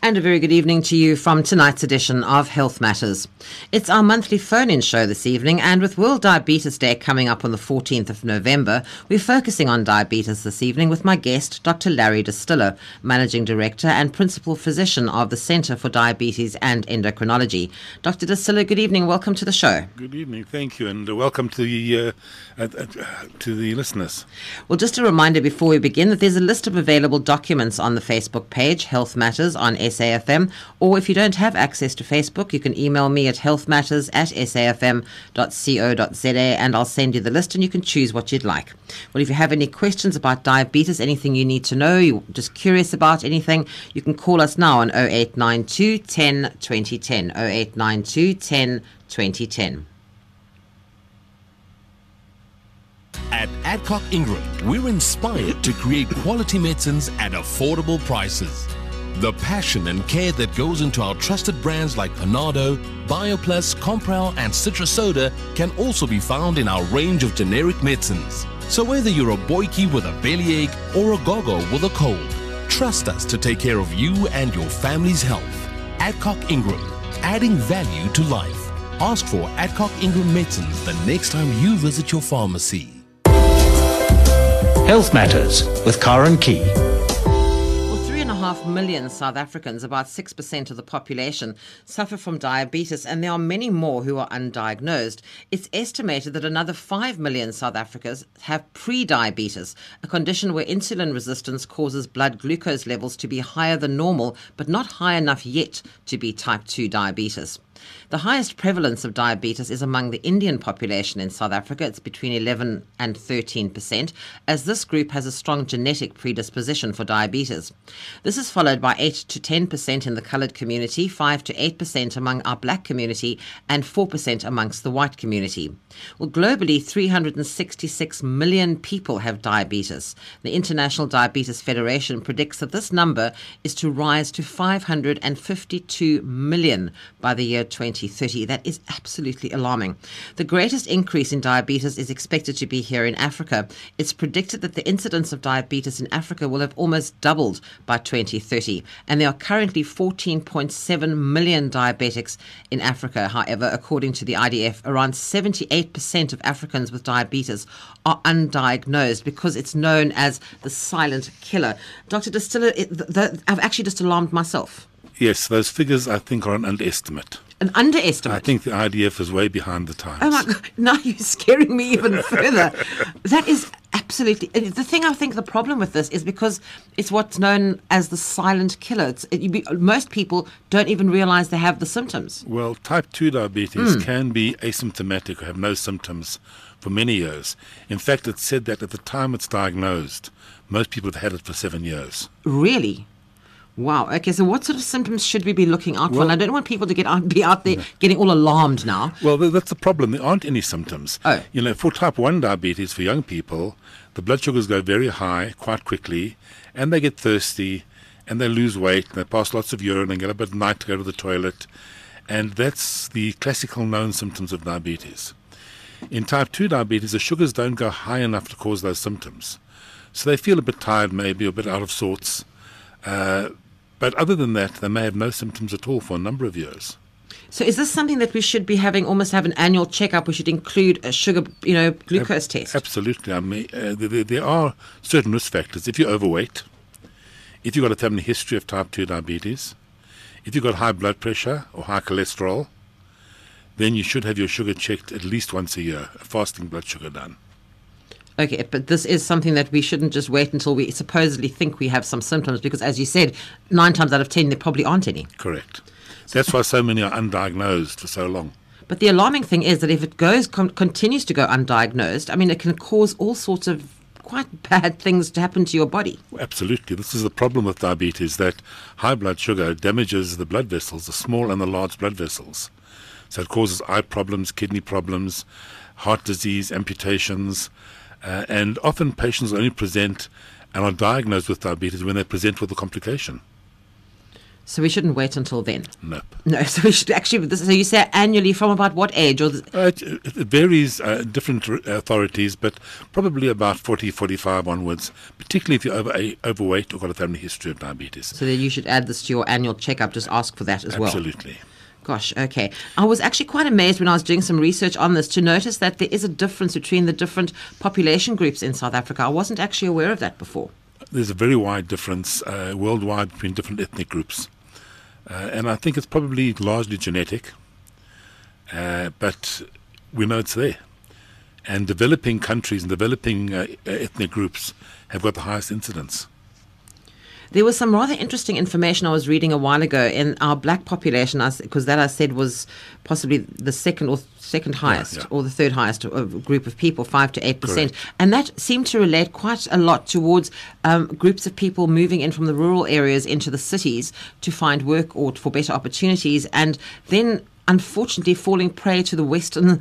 [0.00, 3.26] And a very good evening to you from tonight's edition of Health Matters.
[3.72, 7.44] It's our monthly phone in show this evening, and with World Diabetes Day coming up
[7.44, 11.90] on the 14th of November, we're focusing on diabetes this evening with my guest, Dr.
[11.90, 17.68] Larry Distiller, Managing Director and Principal Physician of the Center for Diabetes and Endocrinology.
[18.02, 18.24] Dr.
[18.24, 19.08] Distiller, good evening.
[19.08, 19.84] Welcome to the show.
[19.96, 20.44] Good evening.
[20.44, 22.14] Thank you, and welcome to the,
[22.56, 22.68] uh, uh,
[23.40, 24.24] to the listeners.
[24.68, 27.96] Well, just a reminder before we begin that there's a list of available documents on
[27.96, 30.50] the Facebook page, Health Matters on SAFM.
[30.80, 34.28] Or if you don't have access to Facebook, you can email me at healthmatters at
[34.28, 35.04] safm.co.za
[36.38, 38.72] and I'll send you the list and you can choose what you'd like.
[39.12, 42.54] Well, if you have any questions about diabetes, anything you need to know, you're just
[42.54, 47.30] curious about anything, you can call us now on 0892 10 2010.
[47.36, 49.86] 0892 10 2010.
[53.30, 58.66] At Adcock Ingram, we're inspired to create quality medicines at affordable prices.
[59.20, 62.76] The passion and care that goes into our trusted brands like Panado,
[63.08, 68.46] BioPlus, Compral, and Citro Soda can also be found in our range of generic medicines.
[68.68, 72.30] So whether you're a boykie with a bellyache or a gogo with a cold,
[72.68, 75.68] trust us to take care of you and your family's health.
[75.98, 76.80] Adcock Ingram,
[77.22, 78.70] adding value to life.
[79.00, 82.88] Ask for Adcock Ingram medicines the next time you visit your pharmacy.
[84.86, 86.62] Health Matters with Karen Key
[88.48, 91.54] half million South Africans, about 6% of the population,
[91.84, 95.20] suffer from diabetes, and there are many more who are undiagnosed.
[95.50, 101.66] It's estimated that another 5 million South Africans have pre-diabetes, a condition where insulin resistance
[101.66, 106.16] causes blood glucose levels to be higher than normal, but not high enough yet to
[106.16, 107.58] be type 2 diabetes.
[108.10, 111.84] The highest prevalence of diabetes is among the Indian population in South Africa.
[111.84, 114.12] It's between 11 and 13 percent,
[114.46, 117.72] as this group has a strong genetic predisposition for diabetes.
[118.22, 121.78] This is followed by 8 to 10 percent in the coloured community, 5 to 8
[121.78, 125.74] percent among our black community, and 4 percent amongst the white community.
[126.18, 130.14] Well, globally, 366 million people have diabetes.
[130.42, 133.32] The International Diabetes Federation predicts that this number
[133.64, 138.44] is to rise to 552 million by the year 2030.
[138.46, 139.96] That is absolutely alarming.
[140.36, 143.68] The greatest increase in diabetes is expected to be here in Africa.
[143.98, 148.82] It's predicted that the incidence of diabetes in Africa will have almost doubled by 2030,
[149.06, 152.36] and there are currently 14.7 million diabetics
[152.70, 153.28] in Africa.
[153.28, 157.66] However, according to the IDF, around 78% of Africans with diabetes
[158.04, 161.74] are undiagnosed because it's known as the silent killer.
[162.08, 162.30] Dr.
[162.30, 162.72] Distiller,
[163.48, 164.86] I've actually just alarmed myself.
[165.18, 167.38] Yes, those figures I think are an underestimate.
[167.60, 168.36] An underestimate.
[168.36, 170.20] I think the IDF is way behind the times.
[170.22, 170.70] Oh my God!
[170.76, 172.72] Now you're scaring me even further.
[173.24, 175.04] that is absolutely the thing.
[175.04, 176.60] I think the problem with this is because
[176.96, 179.12] it's what's known as the silent killer.
[179.30, 182.44] It, be, most people don't even realize they have the symptoms.
[182.46, 184.04] Well, type two diabetes mm.
[184.04, 186.38] can be asymptomatic or have no symptoms
[186.80, 187.56] for many years.
[187.88, 190.30] In fact, it's said that at the time it's diagnosed,
[190.68, 192.28] most people have had it for seven years.
[192.44, 193.06] Really?
[193.78, 194.10] Wow.
[194.10, 194.32] Okay.
[194.32, 196.22] So, what sort of symptoms should we be looking out well, for?
[196.24, 197.84] And I don't want people to get out, be out there no.
[198.00, 199.12] getting all alarmed now.
[199.22, 200.10] Well, that's the problem.
[200.10, 201.20] There aren't any symptoms.
[201.24, 201.42] Oh.
[201.52, 203.76] You know, for type one diabetes for young people,
[204.14, 206.36] the blood sugars go very high quite quickly,
[206.74, 207.84] and they get thirsty,
[208.26, 210.80] and they lose weight, and they pass lots of urine, and get up at night
[210.80, 211.68] to go to the toilet,
[212.28, 215.34] and that's the classical known symptoms of diabetes.
[216.10, 219.60] In type two diabetes, the sugars don't go high enough to cause those symptoms,
[220.12, 222.44] so they feel a bit tired, maybe, or a bit out of sorts.
[223.06, 223.50] Uh,
[223.98, 226.56] but other than that, they may have no symptoms at all for a number of
[226.56, 226.96] years.
[227.50, 230.28] So, is this something that we should be having almost have an annual checkup?
[230.28, 232.74] We should include a sugar, you know, glucose Ab- test.
[232.74, 233.32] Absolutely.
[233.32, 235.88] I mean, uh, there, there, are certain risk factors.
[235.88, 236.62] If you're overweight,
[237.64, 239.74] if you've got a family history of type two diabetes,
[240.44, 242.66] if you've got high blood pressure or high cholesterol,
[243.78, 246.84] then you should have your sugar checked at least once a year, a fasting blood
[246.84, 247.36] sugar done.
[248.38, 251.88] Okay, but this is something that we shouldn't just wait until we supposedly think we
[251.88, 253.34] have some symptoms because, as you said,
[253.70, 255.26] nine times out of ten, there probably aren't any.
[255.38, 255.80] Correct.
[256.32, 258.52] That's why so many are undiagnosed for so long.
[258.86, 262.36] But the alarming thing is that if it goes con- continues to go undiagnosed, I
[262.36, 263.92] mean, it can cause all sorts of
[264.22, 266.20] quite bad things to happen to your body.
[266.38, 266.94] Absolutely.
[266.94, 268.62] This is the problem with diabetes that
[268.96, 272.70] high blood sugar damages the blood vessels, the small and the large blood vessels.
[273.30, 275.44] So it causes eye problems, kidney problems,
[275.96, 277.68] heart disease, amputations,
[278.28, 280.28] uh, and often patients only present
[280.74, 283.40] and are diagnosed with diabetes when they present with a complication.
[284.66, 285.86] So we shouldn't wait until then.
[286.02, 286.26] Nope.
[286.44, 287.48] No, so we should actually.
[287.56, 289.40] So you say annually from about what age?
[289.40, 292.78] Or uh, it, it, varies uh, different authorities, but
[293.14, 295.10] probably about 40, 45 onwards.
[295.38, 296.12] Particularly if you're over,
[296.44, 298.26] overweight or got a family history of diabetes.
[298.26, 300.12] So then you should add this to your annual checkup.
[300.12, 301.00] Just ask for that as Absolutely.
[301.00, 301.16] well.
[301.16, 301.58] Absolutely.
[302.08, 302.70] Gosh, okay.
[302.96, 305.76] I was actually quite amazed when I was doing some research on this to notice
[305.76, 309.24] that there is a difference between the different population groups in South Africa.
[309.24, 310.70] I wasn't actually aware of that before.
[311.12, 314.48] There's a very wide difference uh, worldwide between different ethnic groups.
[315.28, 317.52] Uh, and I think it's probably largely genetic,
[318.72, 319.60] uh, but
[320.10, 320.78] we know it's there.
[321.66, 324.72] And developing countries and developing uh, ethnic groups
[325.08, 326.26] have got the highest incidence.
[327.52, 330.84] There was some rather interesting information I was reading a while ago in our black
[330.84, 332.66] population, because that I said was
[333.04, 335.28] possibly the second or second highest yeah, yeah.
[335.30, 336.08] or the third highest
[336.44, 340.06] group of people, five to eight percent, and that seemed to relate quite a lot
[340.06, 340.50] towards
[340.84, 344.82] um, groups of people moving in from the rural areas into the cities to find
[344.82, 346.78] work or for better opportunities, and
[347.08, 349.80] then unfortunately falling prey to the Western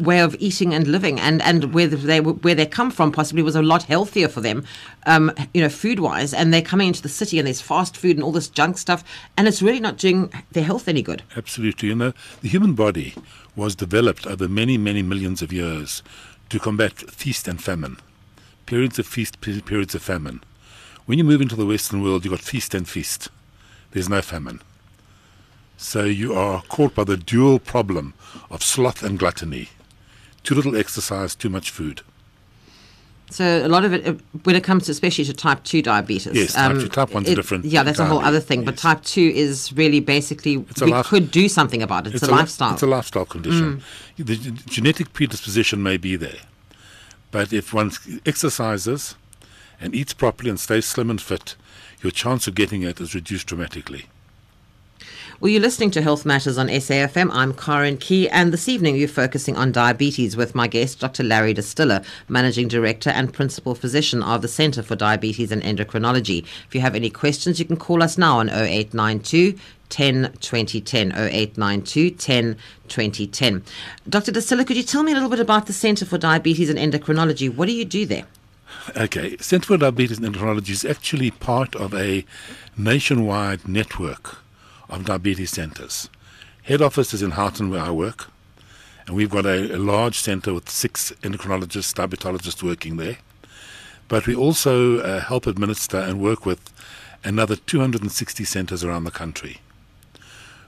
[0.00, 3.56] way of eating and living, and, and where they where they come from possibly was
[3.56, 4.64] a lot healthier for them,
[5.06, 6.34] um, you know, food wise.
[6.34, 9.04] And they're coming into the city and there's fast food and all this junk stuff,
[9.36, 11.22] and it's really not doing their health any good.
[11.36, 13.14] Absolutely, you know, the human body
[13.54, 16.02] was developed over many many millions of years
[16.48, 17.96] to combat feast and famine,
[18.66, 20.42] periods of feast, periods of famine.
[21.06, 23.28] When you move into the Western world, you've got feast and feast.
[23.90, 24.60] There's no famine.
[25.82, 28.14] So you are caught by the dual problem
[28.50, 29.68] of sloth and gluttony.
[30.44, 32.02] Too little exercise, too much food.
[33.30, 34.14] So a lot of it, uh,
[34.44, 37.28] when it comes to especially to type two diabetes, yes, type, um, two, type one's
[37.28, 37.64] it, different.
[37.64, 38.60] Yeah, that's a whole other thing.
[38.60, 38.66] Yes.
[38.66, 42.14] But type two is really basically we life, could do something about it.
[42.14, 42.74] It's, it's a, a, lifestyle.
[42.74, 43.82] It's a lifestyle condition.
[44.18, 44.26] Mm.
[44.26, 44.36] The
[44.70, 46.40] genetic predisposition may be there,
[47.32, 47.90] but if one
[48.24, 49.16] exercises
[49.80, 51.56] and eats properly and stays slim and fit,
[52.02, 54.06] your chance of getting it is reduced dramatically.
[55.42, 57.28] Well, you're listening to Health Matters on SAFM.
[57.32, 61.24] I'm Karen Key, and this evening we're focusing on diabetes with my guest, Dr.
[61.24, 66.46] Larry Distiller, Managing Director and Principal Physician of the Centre for Diabetes and Endocrinology.
[66.68, 69.58] If you have any questions, you can call us now on 0892
[69.88, 72.56] 10 2010 0892 10
[72.86, 73.64] 2010.
[74.08, 74.30] Dr.
[74.30, 77.52] Distiller, could you tell me a little bit about the Centre for Diabetes and Endocrinology?
[77.52, 78.26] What do you do there?
[78.96, 82.24] Okay, Centre for Diabetes and Endocrinology is actually part of a
[82.76, 84.41] nationwide network
[84.88, 86.08] of diabetes centres.
[86.62, 88.30] Head office is in Houghton, where I work,
[89.06, 93.18] and we've got a, a large centre with six endocrinologists, diabetologists working there.
[94.08, 96.72] But we also uh, help administer and work with
[97.24, 99.58] another 260 centres around the country,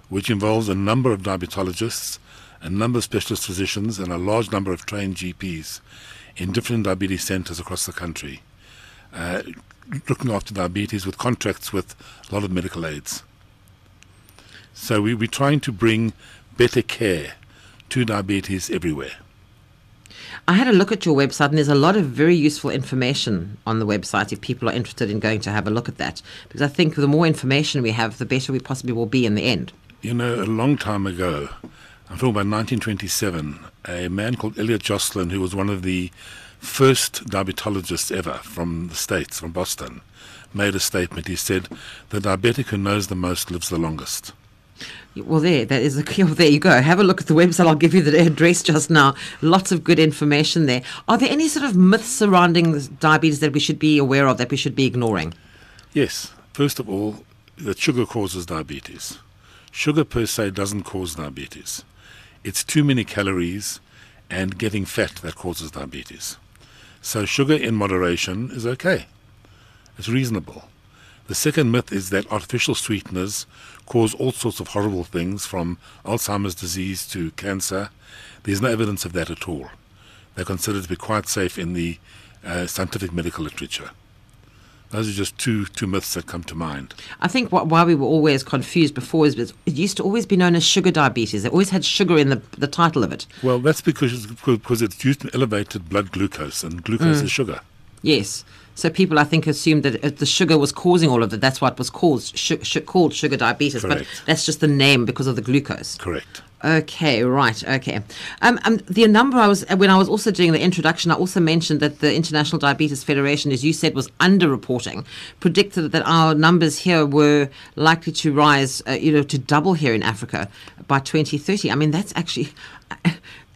[0.09, 2.19] which involves a number of diabetologists,
[2.61, 5.81] a number of specialist physicians, and a large number of trained GPs
[6.37, 8.43] in different diabetes centres across the country,
[9.13, 9.43] uh,
[10.09, 11.95] looking after diabetes with contracts with
[12.31, 13.23] a lot of medical aids.
[14.75, 16.13] So we, we're trying to bring
[16.57, 17.35] better care
[17.91, 19.13] to diabetes everywhere.
[20.47, 23.57] I had a look at your website, and there's a lot of very useful information
[23.67, 26.21] on the website if people are interested in going to have a look at that.
[26.49, 29.37] Because I think the more information we have, the better we possibly will be in
[29.37, 29.73] the end.
[30.03, 31.49] You know, a long time ago,
[32.11, 36.11] I'm talking about 1927, a man called Elliott Joslin, who was one of the
[36.59, 40.01] first diabetologists ever from the States, from Boston,
[40.53, 41.29] made a statement.
[41.29, 41.69] He said,
[42.11, 44.33] The diabetic who knows the most lives the longest.
[45.17, 46.71] Well, there, that is a, well, there you go.
[46.81, 47.67] Have a look at the website.
[47.67, 49.15] I'll give you the address just now.
[49.43, 50.83] Lots of good information there.
[51.09, 54.51] Are there any sort of myths surrounding diabetes that we should be aware of, that
[54.51, 55.35] we should be ignoring?
[55.93, 56.33] Yes.
[56.53, 57.25] First of all,
[57.59, 59.19] that sugar causes diabetes.
[59.71, 61.85] Sugar per se doesn't cause diabetes.
[62.43, 63.81] It's too many calories
[64.31, 66.37] and getting fat that causes diabetes.
[67.01, 69.07] So sugar in moderation is okay.
[69.99, 70.69] It's reasonable.
[71.27, 73.47] The second myth is that artificial sweeteners
[73.87, 77.89] cause all sorts of horrible things from Alzheimer's disease to cancer.
[78.43, 79.69] There's no evidence of that at all.
[80.35, 81.99] They're considered to be quite safe in the
[82.45, 83.91] uh, scientific medical literature.
[84.91, 86.95] Those are just two two myths that come to mind.
[87.21, 90.37] I think what, why we were always confused before is it used to always be
[90.37, 91.45] known as sugar diabetes.
[91.45, 93.27] It always had sugar in the, the title of it.
[93.43, 97.25] Well, that's because because it's used to elevated blood glucose, and glucose mm.
[97.25, 97.61] is sugar.
[98.03, 98.45] Yes.
[98.75, 101.41] So people, I think, assumed that the sugar was causing all of that.
[101.41, 103.83] That's what was called, sh- sh- called sugar diabetes.
[103.83, 104.01] Correct.
[104.01, 105.97] But that's just the name because of the glucose.
[105.97, 106.43] Correct.
[106.65, 107.63] Okay, right.
[107.63, 108.01] Okay.
[108.41, 111.39] Um, um, the number I was when I was also doing the introduction, I also
[111.39, 115.05] mentioned that the International Diabetes Federation, as you said, was underreporting,
[115.41, 119.93] predicted that our numbers here were likely to rise, uh, you know, to double here
[119.93, 120.49] in Africa
[120.89, 121.71] by 2030.
[121.71, 122.49] I mean, that's actually.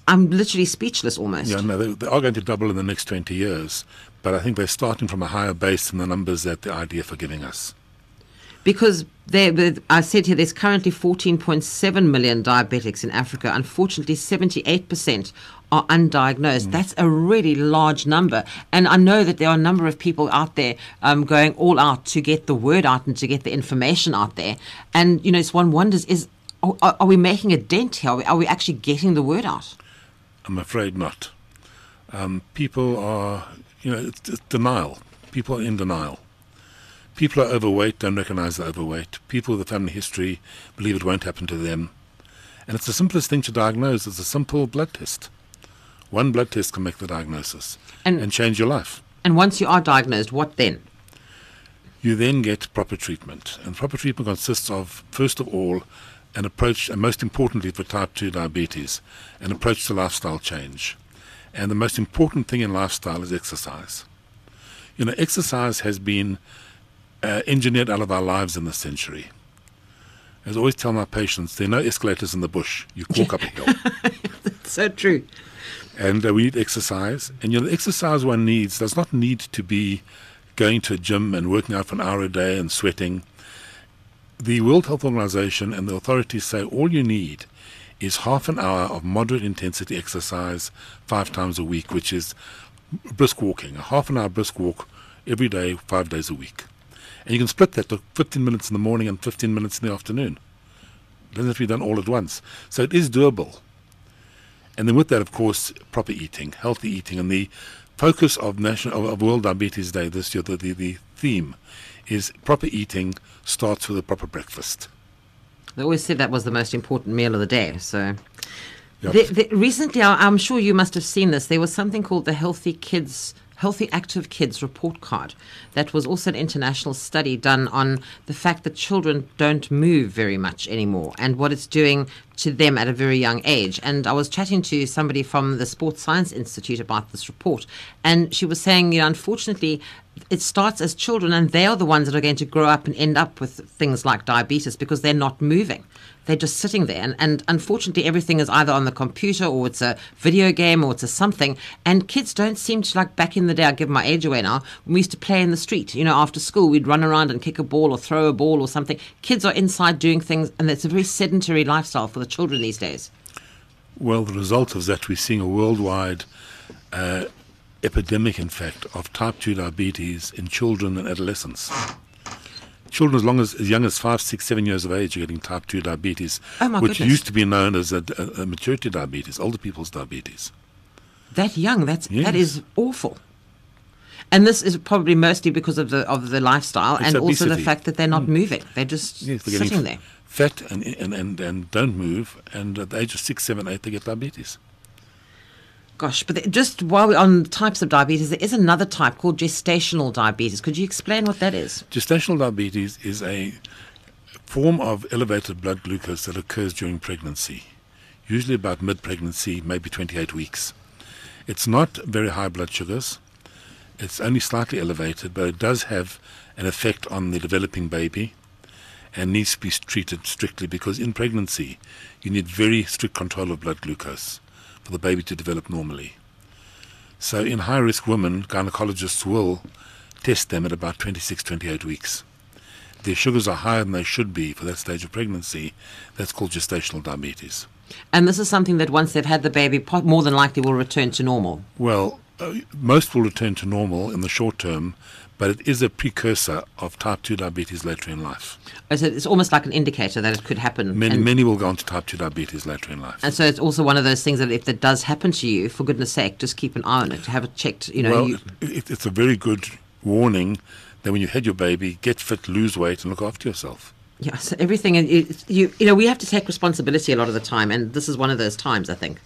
[0.06, 1.50] I'm literally speechless almost.
[1.50, 3.84] Yeah, no, they, they, are going to double in the next 20 years
[4.22, 7.12] but I think they're starting from a higher base than the numbers that the IDF
[7.12, 7.74] are giving us.
[8.64, 13.52] Because there, I said here there's currently 14.7 million diabetics in Africa.
[13.54, 15.32] Unfortunately, 78%
[15.70, 16.66] are undiagnosed.
[16.66, 16.70] Mm.
[16.72, 18.44] That's a really large number.
[18.72, 21.78] And I know that there are a number of people out there um, going all
[21.78, 24.56] out to get the word out and to get the information out there.
[24.94, 26.28] And, you know, it's one wonders is,
[26.62, 28.10] are, are we making a dent here?
[28.10, 29.76] Are we, are we, actually getting the word out?
[30.46, 31.30] I'm afraid not.
[32.12, 33.46] Um, people are,
[33.82, 34.98] you know, it's, it's denial.
[35.30, 36.18] People are in denial.
[37.16, 39.18] People are overweight, don't recognize they're overweight.
[39.28, 40.40] People with a family history
[40.76, 41.90] believe it won't happen to them.
[42.66, 44.06] And it's the simplest thing to diagnose.
[44.06, 45.30] It's a simple blood test.
[46.10, 49.02] One blood test can make the diagnosis and, and change your life.
[49.24, 50.82] And once you are diagnosed, what then?
[52.00, 53.58] You then get proper treatment.
[53.64, 55.82] And proper treatment consists of, first of all,
[56.34, 59.00] an approach, and most importantly for type 2 diabetes,
[59.40, 60.96] an approach to lifestyle change.
[61.54, 64.04] And the most important thing in lifestyle is exercise.
[64.96, 66.38] You know, exercise has been
[67.22, 69.28] uh, engineered out of our lives in this century.
[70.44, 72.86] As I always tell my patients, there are no escalators in the bush.
[72.94, 73.66] You walk up a hill.
[74.42, 75.24] That's so true
[75.98, 77.32] and uh, we need exercise.
[77.42, 80.02] And you know, the exercise one needs does not need to be
[80.56, 83.24] going to a gym and working out for an hour a day and sweating.
[84.38, 87.46] The World Health Organization and the authorities say all you need
[88.00, 90.70] is half an hour of moderate intensity exercise
[91.06, 92.34] five times a week, which is
[93.12, 94.88] brisk walking, a half an hour brisk walk
[95.26, 96.64] every day, five days a week.
[97.24, 99.88] And you can split that to 15 minutes in the morning and 15 minutes in
[99.88, 100.38] the afternoon.
[101.32, 102.40] It doesn't have to be done all at once.
[102.70, 103.60] So it is doable.
[104.78, 107.50] And then with that, of course, proper eating, healthy eating, and the
[107.96, 111.56] focus of national of, World Diabetes Day this year, the, the, the theme
[112.06, 113.14] is proper eating
[113.44, 114.88] starts with a proper breakfast.
[115.78, 117.78] They always said that was the most important meal of the day.
[117.78, 118.16] So,
[119.00, 119.12] yep.
[119.12, 121.46] the, the, recently, I'm sure you must have seen this.
[121.46, 125.34] There was something called the Healthy Kids Healthy Active Kids report card.
[125.74, 130.36] That was also an international study done on the fact that children don't move very
[130.36, 132.08] much anymore and what it's doing
[132.38, 133.78] to them at a very young age.
[133.82, 137.66] And I was chatting to somebody from the Sports Science Institute about this report,
[138.02, 139.80] and she was saying, you know, unfortunately,
[140.30, 142.86] it starts as children, and they are the ones that are going to grow up
[142.86, 145.84] and end up with things like diabetes because they're not moving.
[146.26, 147.02] They're just sitting there.
[147.02, 150.92] And, and unfortunately, everything is either on the computer or it's a video game or
[150.92, 151.56] it's a something.
[151.86, 154.42] And kids don't seem to like back in the day, I'll give my age away
[154.42, 155.94] now, we used to play in the street.
[155.94, 158.60] You know, after school, we'd run around and kick a ball or throw a ball
[158.60, 159.00] or something.
[159.22, 162.78] Kids are inside doing things, and it's a very sedentary lifestyle for the children these
[162.78, 163.10] days.
[163.98, 166.24] Well, the result of that, we're seeing a worldwide
[166.92, 167.24] uh,
[167.82, 171.70] epidemic, in fact, of type 2 diabetes in children and adolescents.
[172.90, 175.38] Children as long as, as young as five, six, seven years of age are getting
[175.38, 177.08] type 2 diabetes, oh which goodness.
[177.08, 180.52] used to be known as a, a, a, maturity diabetes, older people's diabetes.
[181.34, 182.24] That young, that's, yes.
[182.24, 183.18] that is awful.
[184.30, 187.50] And this is probably mostly because of the of the lifestyle it's and obesity.
[187.50, 188.28] also the fact that they're not mm.
[188.28, 188.62] moving.
[188.74, 189.98] They're just yes, they're sitting there.
[190.28, 193.82] Fat and, and, and, and don't move, and at the age of six, seven, eight,
[193.82, 194.58] they get diabetes.
[195.96, 200.12] Gosh, but just while we're on types of diabetes, there is another type called gestational
[200.12, 200.60] diabetes.
[200.60, 201.82] Could you explain what that is?
[201.90, 203.52] Gestational diabetes is a
[204.44, 207.64] form of elevated blood glucose that occurs during pregnancy,
[208.28, 210.72] usually about mid pregnancy, maybe 28 weeks.
[211.48, 213.18] It's not very high blood sugars,
[213.98, 216.20] it's only slightly elevated, but it does have
[216.56, 218.34] an effect on the developing baby
[219.16, 221.78] and needs to be treated strictly because in pregnancy
[222.22, 224.40] you need very strict control of blood glucose
[224.82, 226.14] for the baby to develop normally.
[227.18, 229.62] So in high risk women, gynecologists will
[230.22, 232.22] test them at about 26, 28 weeks.
[233.02, 235.72] Their sugars are higher than they should be for that stage of pregnancy.
[236.16, 237.66] That's called gestational diabetes.
[238.12, 241.10] And this is something that once they've had the baby, more than likely will return
[241.12, 241.62] to normal.
[241.78, 244.94] Well, Uh, most will return to normal in the short term,
[245.38, 248.58] but it is a precursor of type 2 diabetes later in life.
[248.90, 250.98] Oh, so it's almost like an indicator that it could happen.
[250.98, 253.18] Many, many will go on to type 2 diabetes later in life.
[253.22, 255.68] And so it's also one of those things that if that does happen to you,
[255.68, 257.88] for goodness sake, just keep an eye on it, have it checked.
[257.88, 259.66] You know, well, you it, it's a very good
[260.02, 260.58] warning
[261.02, 263.94] that when you had your baby, get fit, lose weight, and look after yourself.
[264.20, 267.40] Yeah, so everything, you, you know, we have to take responsibility a lot of the
[267.40, 269.20] time, and this is one of those times, I think.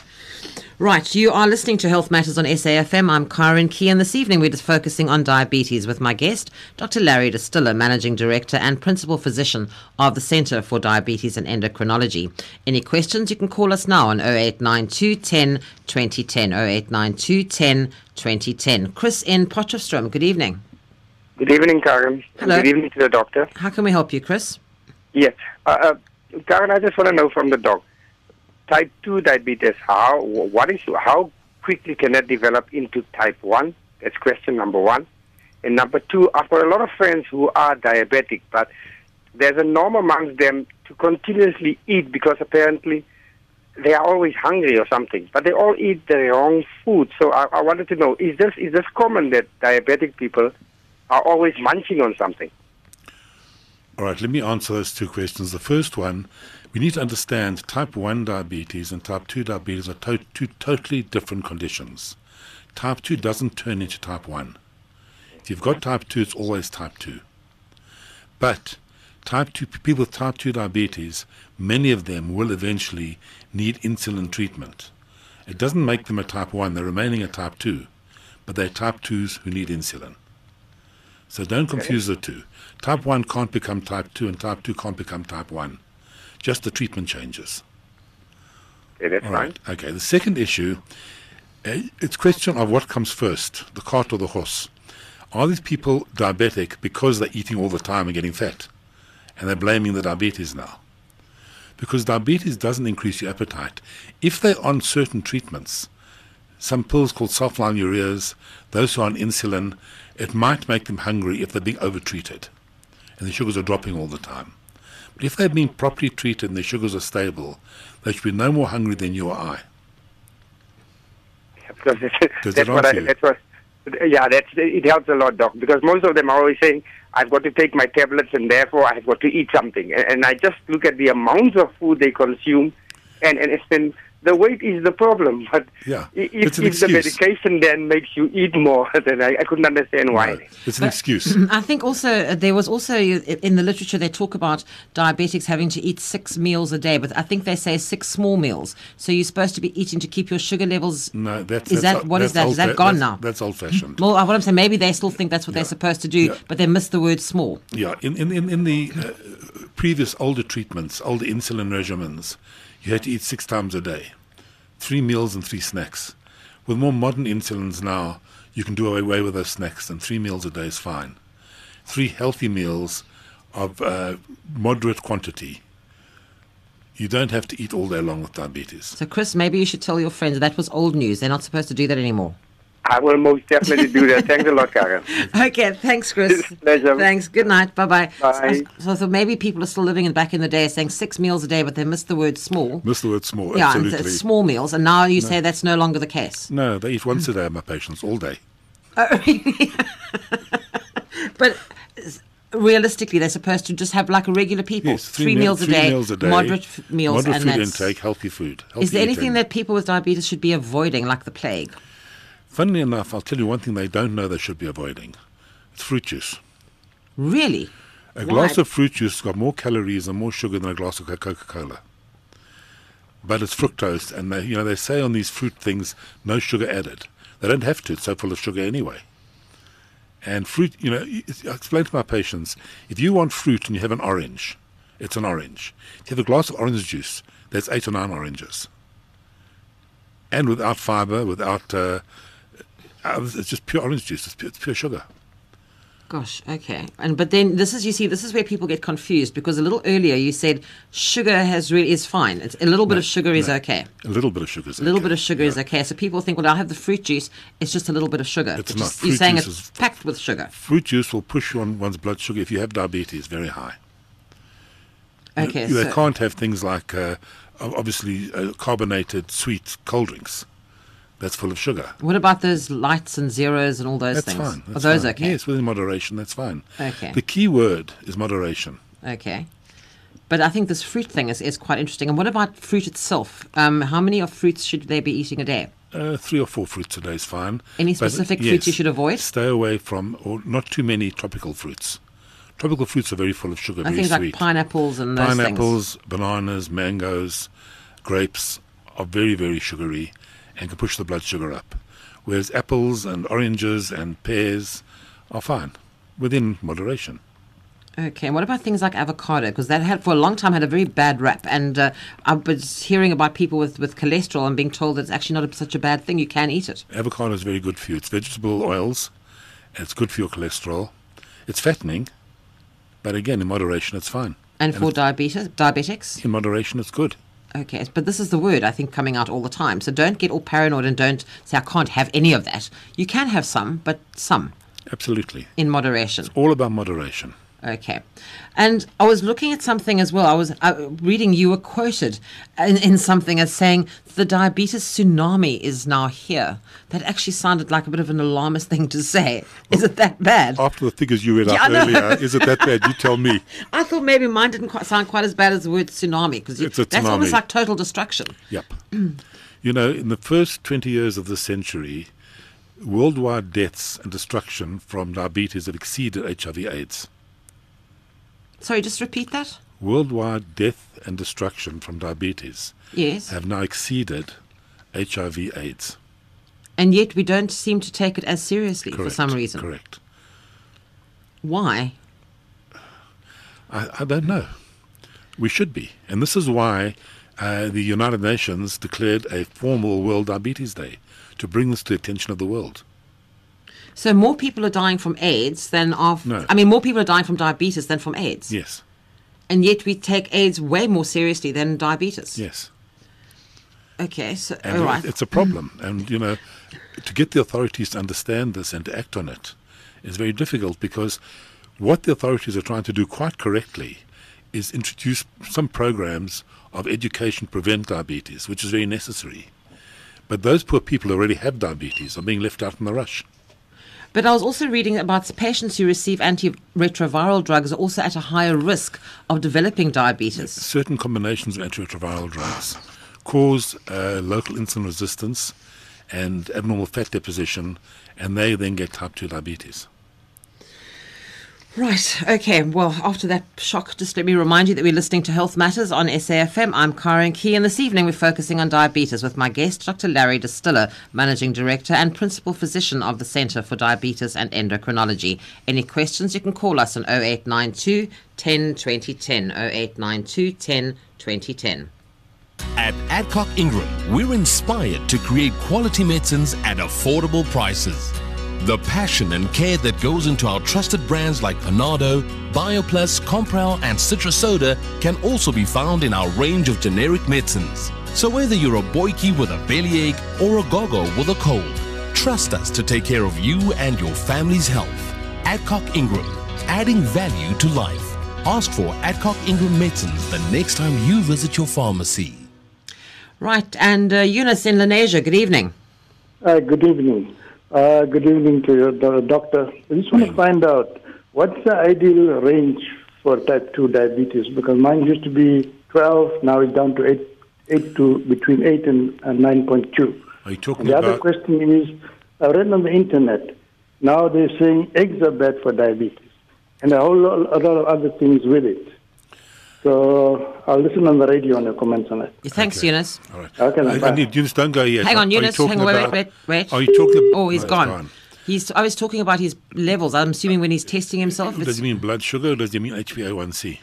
[0.83, 3.09] Right, you are listening to Health Matters on SAFM.
[3.09, 6.99] I'm Karen Key, and this evening we're just focusing on diabetes with my guest, Dr.
[6.99, 9.69] Larry Distiller, Managing Director and Principal Physician
[10.01, 12.33] of the Centre for Diabetes and Endocrinology.
[12.67, 16.53] Any questions, you can call us now on 0892 10 2010.
[16.53, 18.93] 0892 10 2010.
[18.93, 20.61] Chris in Potchefstroom, good evening.
[21.39, 22.25] Good evening, Karen.
[22.41, 22.57] Hello.
[22.57, 23.49] Good evening to the doctor.
[23.55, 24.59] How can we help you, Chris?
[25.13, 25.35] Yes.
[25.65, 25.95] Uh, uh,
[26.49, 27.85] Karen, I just want to know from the doc
[28.73, 31.31] type 2 diabetes, how, what is, how
[31.63, 33.75] quickly can that develop into type 1?
[34.01, 35.07] That's question number one.
[35.65, 38.69] And number two, I've got a lot of friends who are diabetic, but
[39.35, 43.05] there's a norm amongst them to continuously eat because apparently
[43.83, 47.11] they are always hungry or something, but they all eat the wrong food.
[47.21, 50.51] So I, I wanted to know: is this is this common that diabetic people
[51.11, 52.51] are always munching on something?
[53.99, 55.53] All right, let me answer those two questions.
[55.53, 56.27] The first one,
[56.73, 61.03] we need to understand type 1 diabetes and type 2 diabetes are to- two totally
[61.03, 62.17] different conditions.
[62.75, 64.57] Type 2 doesn't turn into type 1.
[65.43, 67.21] If you've got type 2, it's always type 2.
[68.39, 68.77] But
[69.25, 71.27] type 2 people with type 2 diabetes,
[71.59, 73.19] many of them will eventually
[73.53, 74.91] need insulin treatment.
[75.47, 77.87] It doesn't make them a type 1, they're remaining a type 2,
[78.47, 80.15] but they're type 2s who need insulin.
[81.29, 82.43] So don't confuse the two.
[82.81, 85.79] Type 1 can't become type 2, and type 2 can't become type 1.
[86.43, 87.63] Just the treatment changes.
[88.97, 89.41] Okay, that's All fine.
[89.41, 89.59] right.
[89.69, 89.91] Okay.
[89.91, 90.79] The second issue,
[91.65, 94.69] uh, it's question of what comes first, the cart or the horse.
[95.33, 98.69] Are these people diabetic because they're eating all the time and getting fat,
[99.39, 100.79] and they're blaming the diabetes now?
[101.79, 103.81] Because diabetes doesn't increase your appetite.
[104.21, 105.89] If they're on certain treatments,
[106.59, 108.35] some pills called sulfonylureas,
[108.73, 109.77] those who are on insulin,
[110.17, 112.49] it might make them hungry if they're being overtreated,
[113.19, 114.53] and the sugars are dropping all the time.
[115.23, 117.61] But if they've been properly treated and their sugars are stable,
[118.03, 119.61] they should be no more hungry than you or I.
[121.69, 121.97] because
[122.43, 123.03] that's that what I, you?
[123.03, 123.39] that's what
[124.05, 126.83] yeah that's it helps a lot doc because most of them are always saying
[127.15, 130.25] I've got to take my tablets and therefore I've got to eat something and, and
[130.25, 132.73] I just look at the amounts of food they consume
[133.23, 136.81] and and it's been the weight is the problem but Yeah, if, it's an if
[136.81, 140.79] the medication then makes you eat more then I, I couldn't understand why No, it's
[140.79, 141.37] an excuse.
[141.51, 144.65] I think also uh, there was also uh, in the literature they talk about
[144.95, 148.37] diabetics having to eat six meals a day, but I think they say six small
[148.37, 148.77] meals.
[148.97, 151.13] So you're supposed to be eating to keep your sugar levels.
[151.15, 152.51] No, that's Is that's, that- what is that's that?
[152.51, 153.19] Is that gone that's- now?
[153.21, 153.99] That's old-fashioned.
[154.01, 156.21] Well, uh, what I'm saying, maybe they still think that's what they're supposed to do,
[156.27, 156.35] Yeah.
[156.49, 157.61] but they miss the word small.
[157.73, 159.11] Yeah, in in in, in the uh,
[159.77, 162.37] previous older treatments, older insulin regimens,
[162.83, 164.13] you had to eat six times a day,
[164.79, 166.15] three meals and three snacks.
[166.67, 168.21] With more modern insulins now,
[168.55, 171.17] you can do away with those snacks, and three meals a day is fine.
[171.85, 173.05] Three healthy meals
[173.55, 174.17] of uh,
[174.55, 175.63] moderate quantity.
[176.97, 178.87] You don't have to eat all day long with diabetes.
[178.87, 181.21] So, Chris, maybe you should tell your friends that was old news.
[181.21, 182.35] They're not supposed to do that anymore.
[182.85, 185.05] I will most definitely do that thanks a lot Karen
[185.37, 186.43] Okay, thanks, Chris.
[186.61, 186.97] Pleasure.
[186.99, 187.29] Thanks.
[187.29, 187.75] Good night.
[187.77, 188.11] Bye bye.
[188.21, 188.63] Bye.
[188.79, 191.45] So, so maybe people are still living in back in the day saying six meals
[191.45, 192.83] a day, but they missed the word small.
[192.85, 193.99] Miss the word small, Yeah, absolutely.
[194.01, 196.51] it's small meals, and now you say that's no longer the case.
[196.51, 198.39] no, they eat once a day, my patients, all day.
[198.97, 199.07] Oh,
[201.39, 201.57] but
[202.53, 205.65] realistically, they're supposed to just have like a regular people, Yes, three, meal- meals, a
[205.67, 208.65] three day, meals a day, moderate f- meals, moderate and food intake, healthy food.
[208.69, 209.33] is healthy there anything eating.
[209.35, 211.73] that people with diabetes should be avoiding, like the plague?
[212.53, 215.15] Funnily enough, I'll tell you one thing they don't know they should be avoiding.
[215.73, 216.39] It's fruit juice.
[217.17, 217.71] Really?
[218.15, 218.35] A Why?
[218.35, 221.07] glass of fruit juice has got more calories and more sugar than a glass of
[221.07, 221.81] Coca Cola.
[223.25, 225.95] But it's fructose, and they, you know they say on these fruit things,
[226.27, 227.07] no sugar added.
[227.41, 228.99] They don't have to; it's so full of sugar anyway.
[230.27, 232.55] And fruit, you know, I explain to my patients:
[232.91, 234.59] if you want fruit and you have an orange,
[234.99, 235.75] it's an orange.
[236.01, 238.69] If you have a glass of orange juice, there's eight or nine oranges,
[240.31, 242.01] and without fiber, without uh,
[243.05, 244.27] it's just pure orange juice.
[244.27, 245.03] It's pure, it's pure sugar.
[246.09, 246.87] Gosh, okay.
[246.99, 249.63] And but then this is you see this is where people get confused because a
[249.63, 252.39] little earlier you said sugar has really is fine.
[252.43, 253.87] It's, a little bit of sugar is okay.
[254.05, 255.05] A little bit of sugar is A little okay.
[255.05, 255.83] bit of sugar is okay.
[255.85, 257.31] So people think, well, I have the fruit juice.
[257.61, 258.55] It's just a little bit of sugar.
[258.59, 258.85] It's not.
[258.85, 260.49] just- You're saying it's packed with sugar.
[260.53, 263.77] Fruit juice will push on one's blood sugar if you have diabetes very high.
[265.39, 267.17] Okay, You- they so can't have things like uh,
[267.59, 270.45] obviously uh, carbonated sweet cold drinks.
[271.23, 271.89] That's full of sugar.
[272.01, 274.55] what about those lights and zeros and all those That's things?
[274.65, 274.75] fine.
[274.77, 275.11] Are those fine.
[275.13, 275.31] okay?
[275.31, 276.65] Yes, within moderation, that's fine.
[276.81, 277.13] Okay.
[277.13, 278.81] The key word is moderation.
[279.07, 279.47] Okay.
[280.29, 282.09] But I think this fruit thing is, is quite interesting.
[282.09, 283.47] And what about fruit itself?
[283.55, 285.69] Um, how many of fruits should they be eating a day?
[285.93, 287.61] Uh, three or four fruits a day is fine.
[287.79, 289.21] Any But, specific fruits you should avoid?
[289.21, 292.01] Stay away from, or not too many tropical fruits.
[292.59, 294.33] Tropical fruits are very full of sugar, I very think sweet.
[294.35, 295.39] like pineapples and those things.
[295.39, 297.49] Pineapples, bananas, mangoes,
[298.03, 298.59] grapes
[298.97, 300.13] are very, very sugary
[300.63, 301.75] and can push the blood sugar up.
[302.25, 304.85] Whereas apples and oranges and pears
[305.33, 305.73] are fine
[306.17, 307.19] within moderation.
[307.99, 309.49] Okay, and what about things like avocado?
[309.49, 311.91] Because that had for a long time had a very bad rap, and uh,
[312.25, 315.45] I was hearing about people with, with cholesterol and being told that it's actually not
[315.45, 316.19] a, such a bad thing.
[316.19, 316.85] You can eat it.
[316.95, 317.97] Avocado is very good for you.
[317.97, 319.11] It's vegetable oils.
[319.75, 320.91] And it's good for your cholesterol.
[321.49, 322.09] It's fattening,
[323.03, 324.37] but again, in moderation, it's fine.
[324.61, 327.17] And, And for diabetes, diabetics, In moderation, it's good.
[327.57, 327.87] Okay.
[327.93, 329.81] But this is the word I think coming out all the time.
[329.81, 332.71] So don't get all paranoid and don't say I can't have any of that.
[332.97, 334.53] You can have some, but some
[334.93, 335.47] Absolutely.
[335.57, 336.25] in moderation.
[336.27, 337.35] It's all about moderation.
[337.65, 338.01] Okay.
[338.57, 340.27] And I was looking at something as well.
[340.27, 342.19] I was uh, reading, you were quoted
[342.59, 346.59] in, in, something as saying the diabetes tsunami is now here.
[346.89, 349.45] That actually sounded like a bit of an alarmist thing to say.
[349.71, 350.59] Is it that bad?
[350.59, 352.85] After the figures you read out yeah, earlier, is it that bad?
[352.85, 353.41] You tell me.
[353.73, 356.59] I thought maybe mine didn't quite sound quite as bad as the word tsunami because
[356.59, 358.27] that's almost like total destruction.
[358.51, 358.65] Yep.
[359.63, 362.09] you know, in the first 20 years of the century,
[362.85, 367.09] worldwide deaths and destruction from diabetes have exceeded HIV/AIDS.
[368.63, 369.59] Sorry, just repeat that.
[369.81, 373.31] Worldwide death and destruction from diabetes yes.
[373.31, 374.35] have now exceeded
[374.95, 375.97] HIV/AIDS.
[376.79, 379.61] And yet we don't seem to take it as seriously correct, for some reason.
[379.61, 379.99] Correct.
[381.43, 381.93] Why?
[383.71, 384.47] I, I don't know.
[385.39, 385.91] We should be.
[386.09, 386.95] And this is why
[387.39, 390.99] uh, the United Nations declared a formal World Diabetes Day
[391.39, 392.85] to bring this to the attention of the world.
[393.95, 396.27] So more people are dying from AIDS than of.
[396.27, 396.47] No.
[396.49, 398.53] I mean, more people are dying from diabetes than from AIDS.
[398.53, 398.83] Yes.
[399.51, 402.39] And yet we take AIDS way more seriously than diabetes.
[402.39, 402.71] Yes.
[404.01, 405.05] Okay, so and all right.
[405.05, 406.37] It's a problem, and you know,
[407.05, 409.55] to get the authorities to understand this and to act on it
[410.03, 411.21] is very difficult because
[411.79, 413.99] what the authorities are trying to do quite correctly
[414.53, 419.49] is introduce some programs of education to prevent diabetes, which is very necessary.
[420.29, 423.25] But those poor people who already have diabetes are being left out in the rush.
[424.13, 428.21] But I was also reading about patients who receive antiretroviral drugs are also at a
[428.21, 430.51] higher risk of developing diabetes.
[430.53, 432.77] Certain combinations of antiretroviral drugs
[433.25, 435.55] cause uh, local insulin resistance
[436.11, 437.79] and abnormal fat deposition,
[438.19, 439.89] and they then get type 2 diabetes.
[441.75, 442.23] Right.
[442.29, 442.63] Okay.
[442.63, 445.91] Well, after that shock, just let me remind you that we're listening to Health Matters
[445.91, 446.73] on SAFM.
[446.75, 450.09] I'm Karen Key, and this evening we're focusing on diabetes with my guest, Dr.
[450.09, 455.41] Larry Distiller, Managing Director and Principal Physician of the Centre for Diabetes and Endocrinology.
[455.67, 459.53] Any questions, you can call us on 0892 10 2010.
[459.53, 461.91] 0892 10 2010.
[462.77, 468.13] At Adcock Ingram, we're inspired to create quality medicines at affordable prices.
[468.65, 472.23] The passion and care that goes into our trusted brands like Panado,
[472.53, 477.91] BioPlus, Compral, and Citro Soda can also be found in our range of generic medicines.
[478.15, 481.75] So whether you're a boykie with a bellyache or a gogo with a cold,
[482.15, 484.89] trust us to take care of you and your family's health.
[485.45, 486.25] Adcock Ingram,
[486.69, 488.17] adding value to life.
[488.47, 492.35] Ask for Adcock Ingram medicines the next time you visit your pharmacy.
[493.41, 495.75] Right, and uh, Eunice in Lenasia, good evening.
[496.45, 497.35] Uh, good evening.
[497.73, 499.67] Uh, good evening to you, doctor.
[499.91, 501.01] I just want to find out
[501.33, 502.83] what's the ideal range
[503.23, 507.21] for type 2 diabetes because mine used to be 12, now it's down to 8,
[507.69, 510.23] 8 to between 8 and, and 9.2.
[510.45, 511.05] Are you talking the about...
[511.05, 511.89] other question is
[512.43, 513.57] I read on the internet,
[514.03, 516.29] now they're saying eggs are bad for diabetes
[516.83, 518.87] and a whole lot, a lot of other things with it.
[519.83, 522.35] So I'll listen on the radio on your comments on it.
[522.45, 522.87] Thanks, Okay.
[522.89, 523.19] Eunice.
[523.35, 523.61] All right.
[523.61, 524.15] Okay, then, I, I bye.
[524.15, 525.07] need Eunice, don't go yet.
[525.07, 525.57] Hang on, Are Eunice.
[525.57, 526.73] Hang on, wait, wait, wait, wait.
[526.73, 527.33] Are you talking?
[527.35, 528.11] Oh, he's no, it's gone.
[528.47, 528.71] He's.
[528.73, 530.15] I was talking about his levels.
[530.15, 531.59] I'm assuming when he's testing himself.
[531.59, 533.79] Does he mean blood sugar or does he mean HbA1c?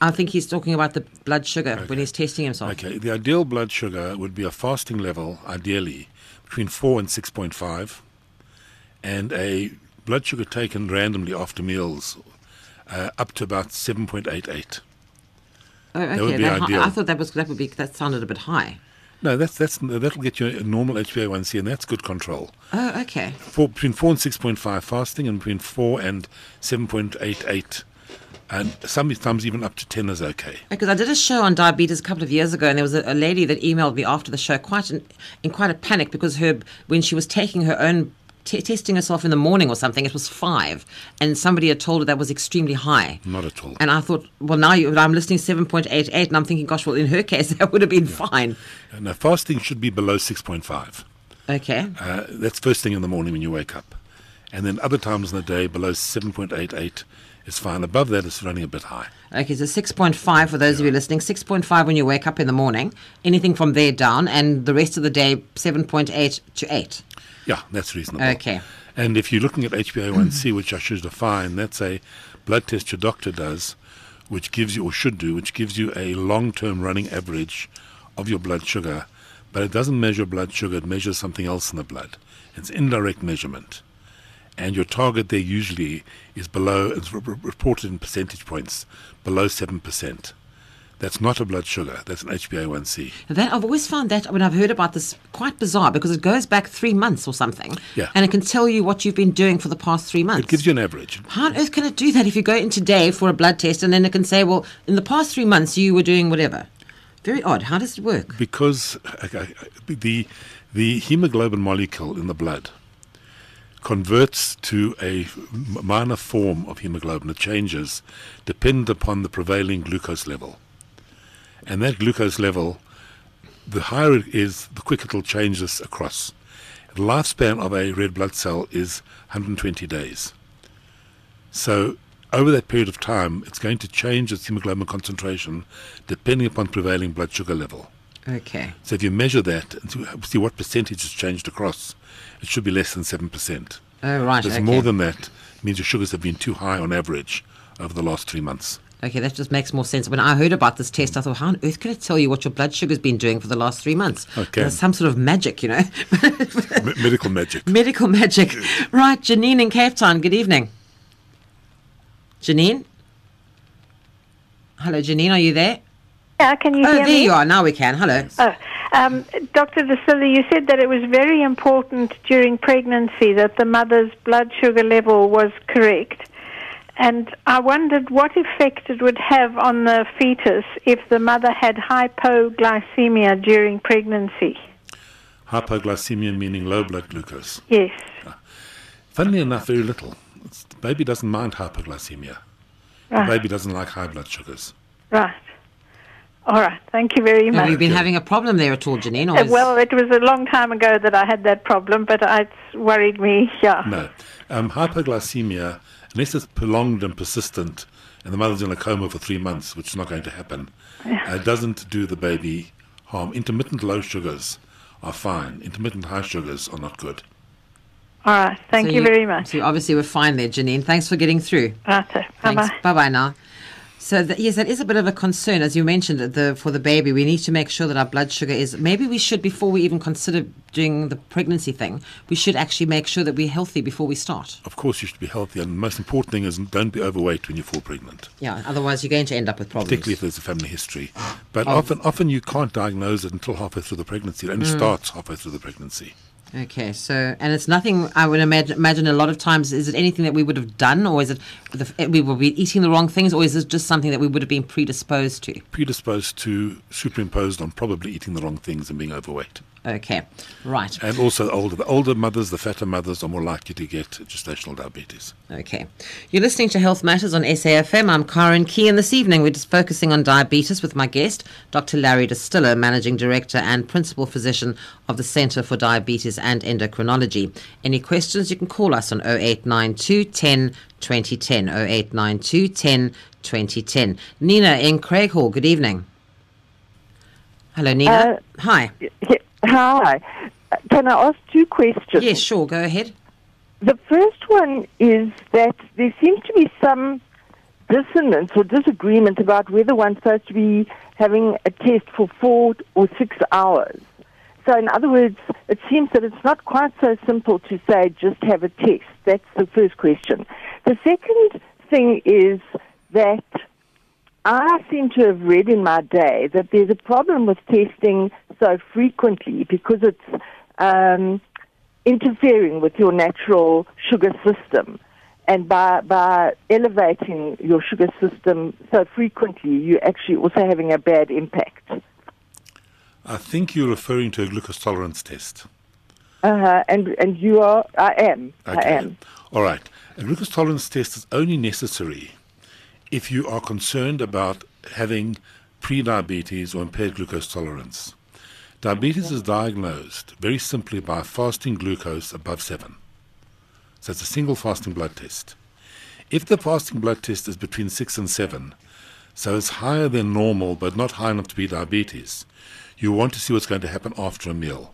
[0.00, 2.72] I think he's talking about the blood sugar when he's testing himself.
[2.72, 6.08] Okay, the ideal blood sugar would be a fasting level, ideally,
[6.44, 8.00] between 4 and 6.5,
[9.02, 9.70] and a
[10.04, 12.18] blood sugar taken randomly after meals
[12.88, 14.80] uh, up to about 7.88.
[15.94, 16.20] Oh, okay.
[16.20, 16.82] would be that ideal.
[16.82, 18.78] I thought that was that would be that sounded a bit high.
[19.22, 22.50] No, that's, that's, that'll get you a normal HbA1c, and that's good control.
[22.74, 23.30] Oh, okay.
[23.38, 26.28] Four, between 4 and 6.5 fasting, and between 4 and
[26.60, 27.84] 7.88,
[28.50, 30.58] and sometimes even up to 10 is okay.
[30.68, 32.92] Because I did a show on diabetes a couple of years ago, and there was
[32.92, 35.06] a, a lady that emailed me after the show, quite in,
[35.42, 39.24] in quite a panic because her when she was taking her own t- testing herself
[39.24, 40.84] in the morning or something, it was five,
[41.20, 43.20] and somebody had told her that was extremely high.
[43.24, 43.76] Not at all.
[43.80, 46.66] And I thought, well, now you, I'm listening seven point eight eight, and I'm thinking,
[46.66, 48.56] gosh, well, in her case, that would have been fine.
[48.98, 51.04] Now, fasting should be below 6.5.
[51.48, 51.90] Okay.
[52.00, 53.94] Uh, that's first thing in the morning when you wake up.
[54.52, 57.02] And then other times in the day, below 7.88
[57.46, 57.82] is fine.
[57.82, 59.08] Above that, it's running a bit high.
[59.32, 61.18] Okay, so 6.5 for those of you listening.
[61.18, 62.94] 6.5 when you wake up in the morning.
[63.24, 67.02] Anything from there down, and the rest of the day, 7.8 to 8.
[67.46, 68.24] Yeah, that's reasonable.
[68.24, 68.60] Okay.
[68.96, 72.00] And if you're looking at HbA1c, which I should define, that's a
[72.44, 73.76] blood test your doctor does,
[74.28, 77.68] which gives you, or should do, which gives you a long term running average
[78.16, 79.06] of your blood sugar.
[79.52, 82.16] But it doesn't measure blood sugar, it measures something else in the blood.
[82.56, 83.82] It's indirect measurement.
[84.56, 86.04] And your target there usually
[86.34, 88.86] is below, it's re- re- reported in percentage points,
[89.24, 90.32] below 7%.
[91.04, 92.00] That's not a blood sugar.
[92.06, 93.12] That's an HbA1c.
[93.28, 96.46] That I've always found that when I've heard about this quite bizarre because it goes
[96.46, 97.76] back three months or something.
[97.94, 98.08] Yeah.
[98.14, 100.46] And it can tell you what you've been doing for the past three months.
[100.46, 101.20] It gives you an average.
[101.28, 103.58] How on earth can it do that if you go in today for a blood
[103.58, 106.30] test and then it can say, well, in the past three months you were doing
[106.30, 106.68] whatever?
[107.22, 107.64] Very odd.
[107.64, 108.38] How does it work?
[108.38, 109.52] Because okay,
[109.86, 110.26] the
[110.72, 112.70] the hemoglobin molecule in the blood
[113.82, 115.26] converts to a
[115.82, 117.28] minor form of hemoglobin.
[117.28, 118.00] It changes
[118.46, 120.58] dependent upon the prevailing glucose level.
[121.66, 122.78] And that glucose level,
[123.66, 126.32] the higher it is, the quicker it'll change this across.
[126.94, 129.00] The lifespan of a red blood cell is
[129.30, 130.32] 120 days.
[131.50, 131.96] So
[132.32, 135.64] over that period of time, it's going to change its hemoglobin concentration
[136.06, 137.90] depending upon prevailing blood sugar level.
[138.28, 138.72] Okay.
[138.82, 141.94] So if you measure that and see what percentage has changed across,
[142.40, 143.80] it should be less than 7%.
[144.02, 144.38] Oh, right.
[144.40, 144.64] If it's okay.
[144.64, 147.44] more than that, it means your sugars have been too high on average
[147.80, 148.78] over the last three months.
[149.04, 150.08] Okay, that just makes more sense.
[150.08, 152.30] When I heard about this test, I thought, how on earth can it tell you
[152.30, 154.26] what your blood sugar's been doing for the last three months?
[154.38, 154.62] Okay.
[154.62, 155.80] There's some sort of magic, you know.
[156.82, 157.66] Me- medical magic.
[157.68, 158.54] Medical magic.
[158.92, 160.70] Right, Janine in Cape Town, good evening.
[162.40, 162.84] Janine?
[164.78, 165.80] Hello, Janine, are you there?
[166.40, 167.24] Yeah, can you Oh, hear there me?
[167.24, 167.44] you are.
[167.44, 167.94] Now we can.
[167.94, 168.26] Hello.
[168.38, 168.54] Oh,
[168.92, 169.84] um, Dr.
[169.84, 174.82] Vasili, you said that it was very important during pregnancy that the mother's blood sugar
[174.82, 176.28] level was correct.
[176.96, 181.76] And I wondered what effect it would have on the fetus if the mother had
[181.76, 184.56] hypoglycemia during pregnancy.
[185.48, 187.60] Hypoglycemia meaning low blood glucose.
[187.68, 187.90] Yes.
[189.10, 190.14] Funnily enough, very little.
[190.44, 192.38] It's, the baby doesn't mind hypoglycemia.
[193.10, 193.28] The Right.
[193.28, 194.72] baby doesn't like high blood sugars.
[195.10, 195.34] Right.
[196.46, 196.80] All right.
[196.92, 197.60] Thank you very much.
[197.60, 199.32] Have you been having a problem there at all, Janine?
[199.32, 202.04] Or Uh, is- well, it was a long time ago that I had that problem,
[202.04, 203.50] but it's worried me.
[203.62, 203.82] Yeah.
[203.88, 204.08] No.
[204.50, 205.80] Um, hypoglycemia,
[206.14, 207.86] unless it's prolonged and persistent,
[208.24, 210.70] and the mother's in a coma for three months, which is not going to happen,
[211.04, 212.72] uh, doesn't do the baby
[213.06, 213.32] harm.
[213.32, 214.58] Intermittent low sugars
[215.02, 215.60] are fine.
[215.62, 217.22] Intermittent high sugars are not good.
[218.24, 218.58] All right.
[218.70, 219.48] Thank so you, very much.
[219.48, 220.82] So obviously we're fine there, Janine.
[220.82, 221.74] Thanks for getting through.
[221.86, 222.08] Right.
[222.12, 222.68] Bye Thanks.
[222.68, 222.78] bye.
[222.82, 223.34] Bye bye now.
[224.04, 226.20] So th- yes, that is a bit of a concern, as you mentioned.
[226.20, 228.76] The for the baby, we need to make sure that our blood sugar is.
[228.76, 233.06] Maybe we should, before we even consider doing the pregnancy thing, we should actually make
[233.06, 234.60] sure that we're healthy before we start.
[234.66, 237.48] Of course, you should be healthy, and the most important thing is don't be overweight
[237.48, 239.88] when you fall pregnant, Yeah, otherwise you're going to end up with problems.
[239.88, 241.10] particularly if there's a family history.
[241.54, 241.70] But oh.
[241.70, 244.48] often, often you can't diagnose it until halfway through the pregnancy.
[244.48, 244.76] It only mm.
[244.76, 246.12] starts halfway through the pregnancy.
[246.56, 248.10] Okay, so and it's nothing.
[248.14, 248.76] I would imagine.
[248.76, 251.30] Imagine a lot of times, is it anything that we would have done, or is
[251.30, 251.40] it
[251.72, 254.40] the, we be eating the wrong things, or is this just something that we would
[254.40, 255.60] have been predisposed to?
[255.72, 259.60] Predisposed to superimposed on probably eating the wrong things and being overweight.
[259.86, 260.22] Okay,
[260.64, 261.02] right.
[261.02, 264.74] And also older, the older mothers, the fatter mothers are more likely to get gestational
[264.74, 265.34] diabetes.
[265.50, 265.86] Okay.
[266.30, 268.08] You're listening to Health Matters on SAFM.
[268.08, 271.98] I'm Karen Key, and this evening we're just focusing on diabetes with my guest, Dr.
[271.98, 274.74] Larry Distiller, Managing Director and Principal Physician
[275.10, 277.54] of the Centre for Diabetes and Endocrinology.
[277.84, 281.68] Any questions, you can call us on 0892 10 2010.
[281.68, 284.18] 0892 10 2010.
[284.40, 286.06] Nina in Craighall, good evening.
[287.76, 288.10] Hello, Nina.
[288.10, 288.90] Uh, Hi.
[289.66, 290.20] Hi.
[290.90, 292.24] Can I ask two questions?
[292.24, 293.12] Yes, sure, go ahead.
[293.80, 297.20] The first one is that there seems to be some
[297.88, 303.08] dissonance or disagreement about whether one's supposed to be having a test for four or
[303.18, 304.00] six hours.
[304.66, 305.36] So, in other words,
[305.68, 309.04] it seems that it's not quite so simple to say just have a test.
[309.24, 310.46] That's the first question.
[310.86, 312.60] The second thing is
[313.12, 313.44] that
[314.44, 318.30] I seem to have read in my day that there's a problem with testing
[318.60, 320.42] so frequently because it's
[320.78, 321.40] um,
[322.04, 325.00] interfering with your natural sugar system.
[325.46, 331.30] And by, by elevating your sugar system so frequently, you're actually also having a bad
[331.30, 331.90] impact.
[333.26, 335.66] I think you're referring to a glucose tolerance test.
[336.42, 336.84] Uh-huh.
[336.88, 339.16] And, and you are, I am, I am.
[339.52, 339.88] All right.
[340.18, 342.32] A glucose tolerance test is only necessary
[343.14, 345.36] if you are concerned about having
[345.80, 348.12] prediabetes or impaired glucose tolerance.
[348.80, 352.96] Diabetes is diagnosed very simply by fasting glucose above 7.
[354.00, 355.54] So it's a single fasting blood test.
[356.28, 358.74] If the fasting blood test is between 6 and 7,
[359.32, 362.46] so it's higher than normal but not high enough to be diabetes,
[362.98, 364.92] you want to see what's going to happen after a meal.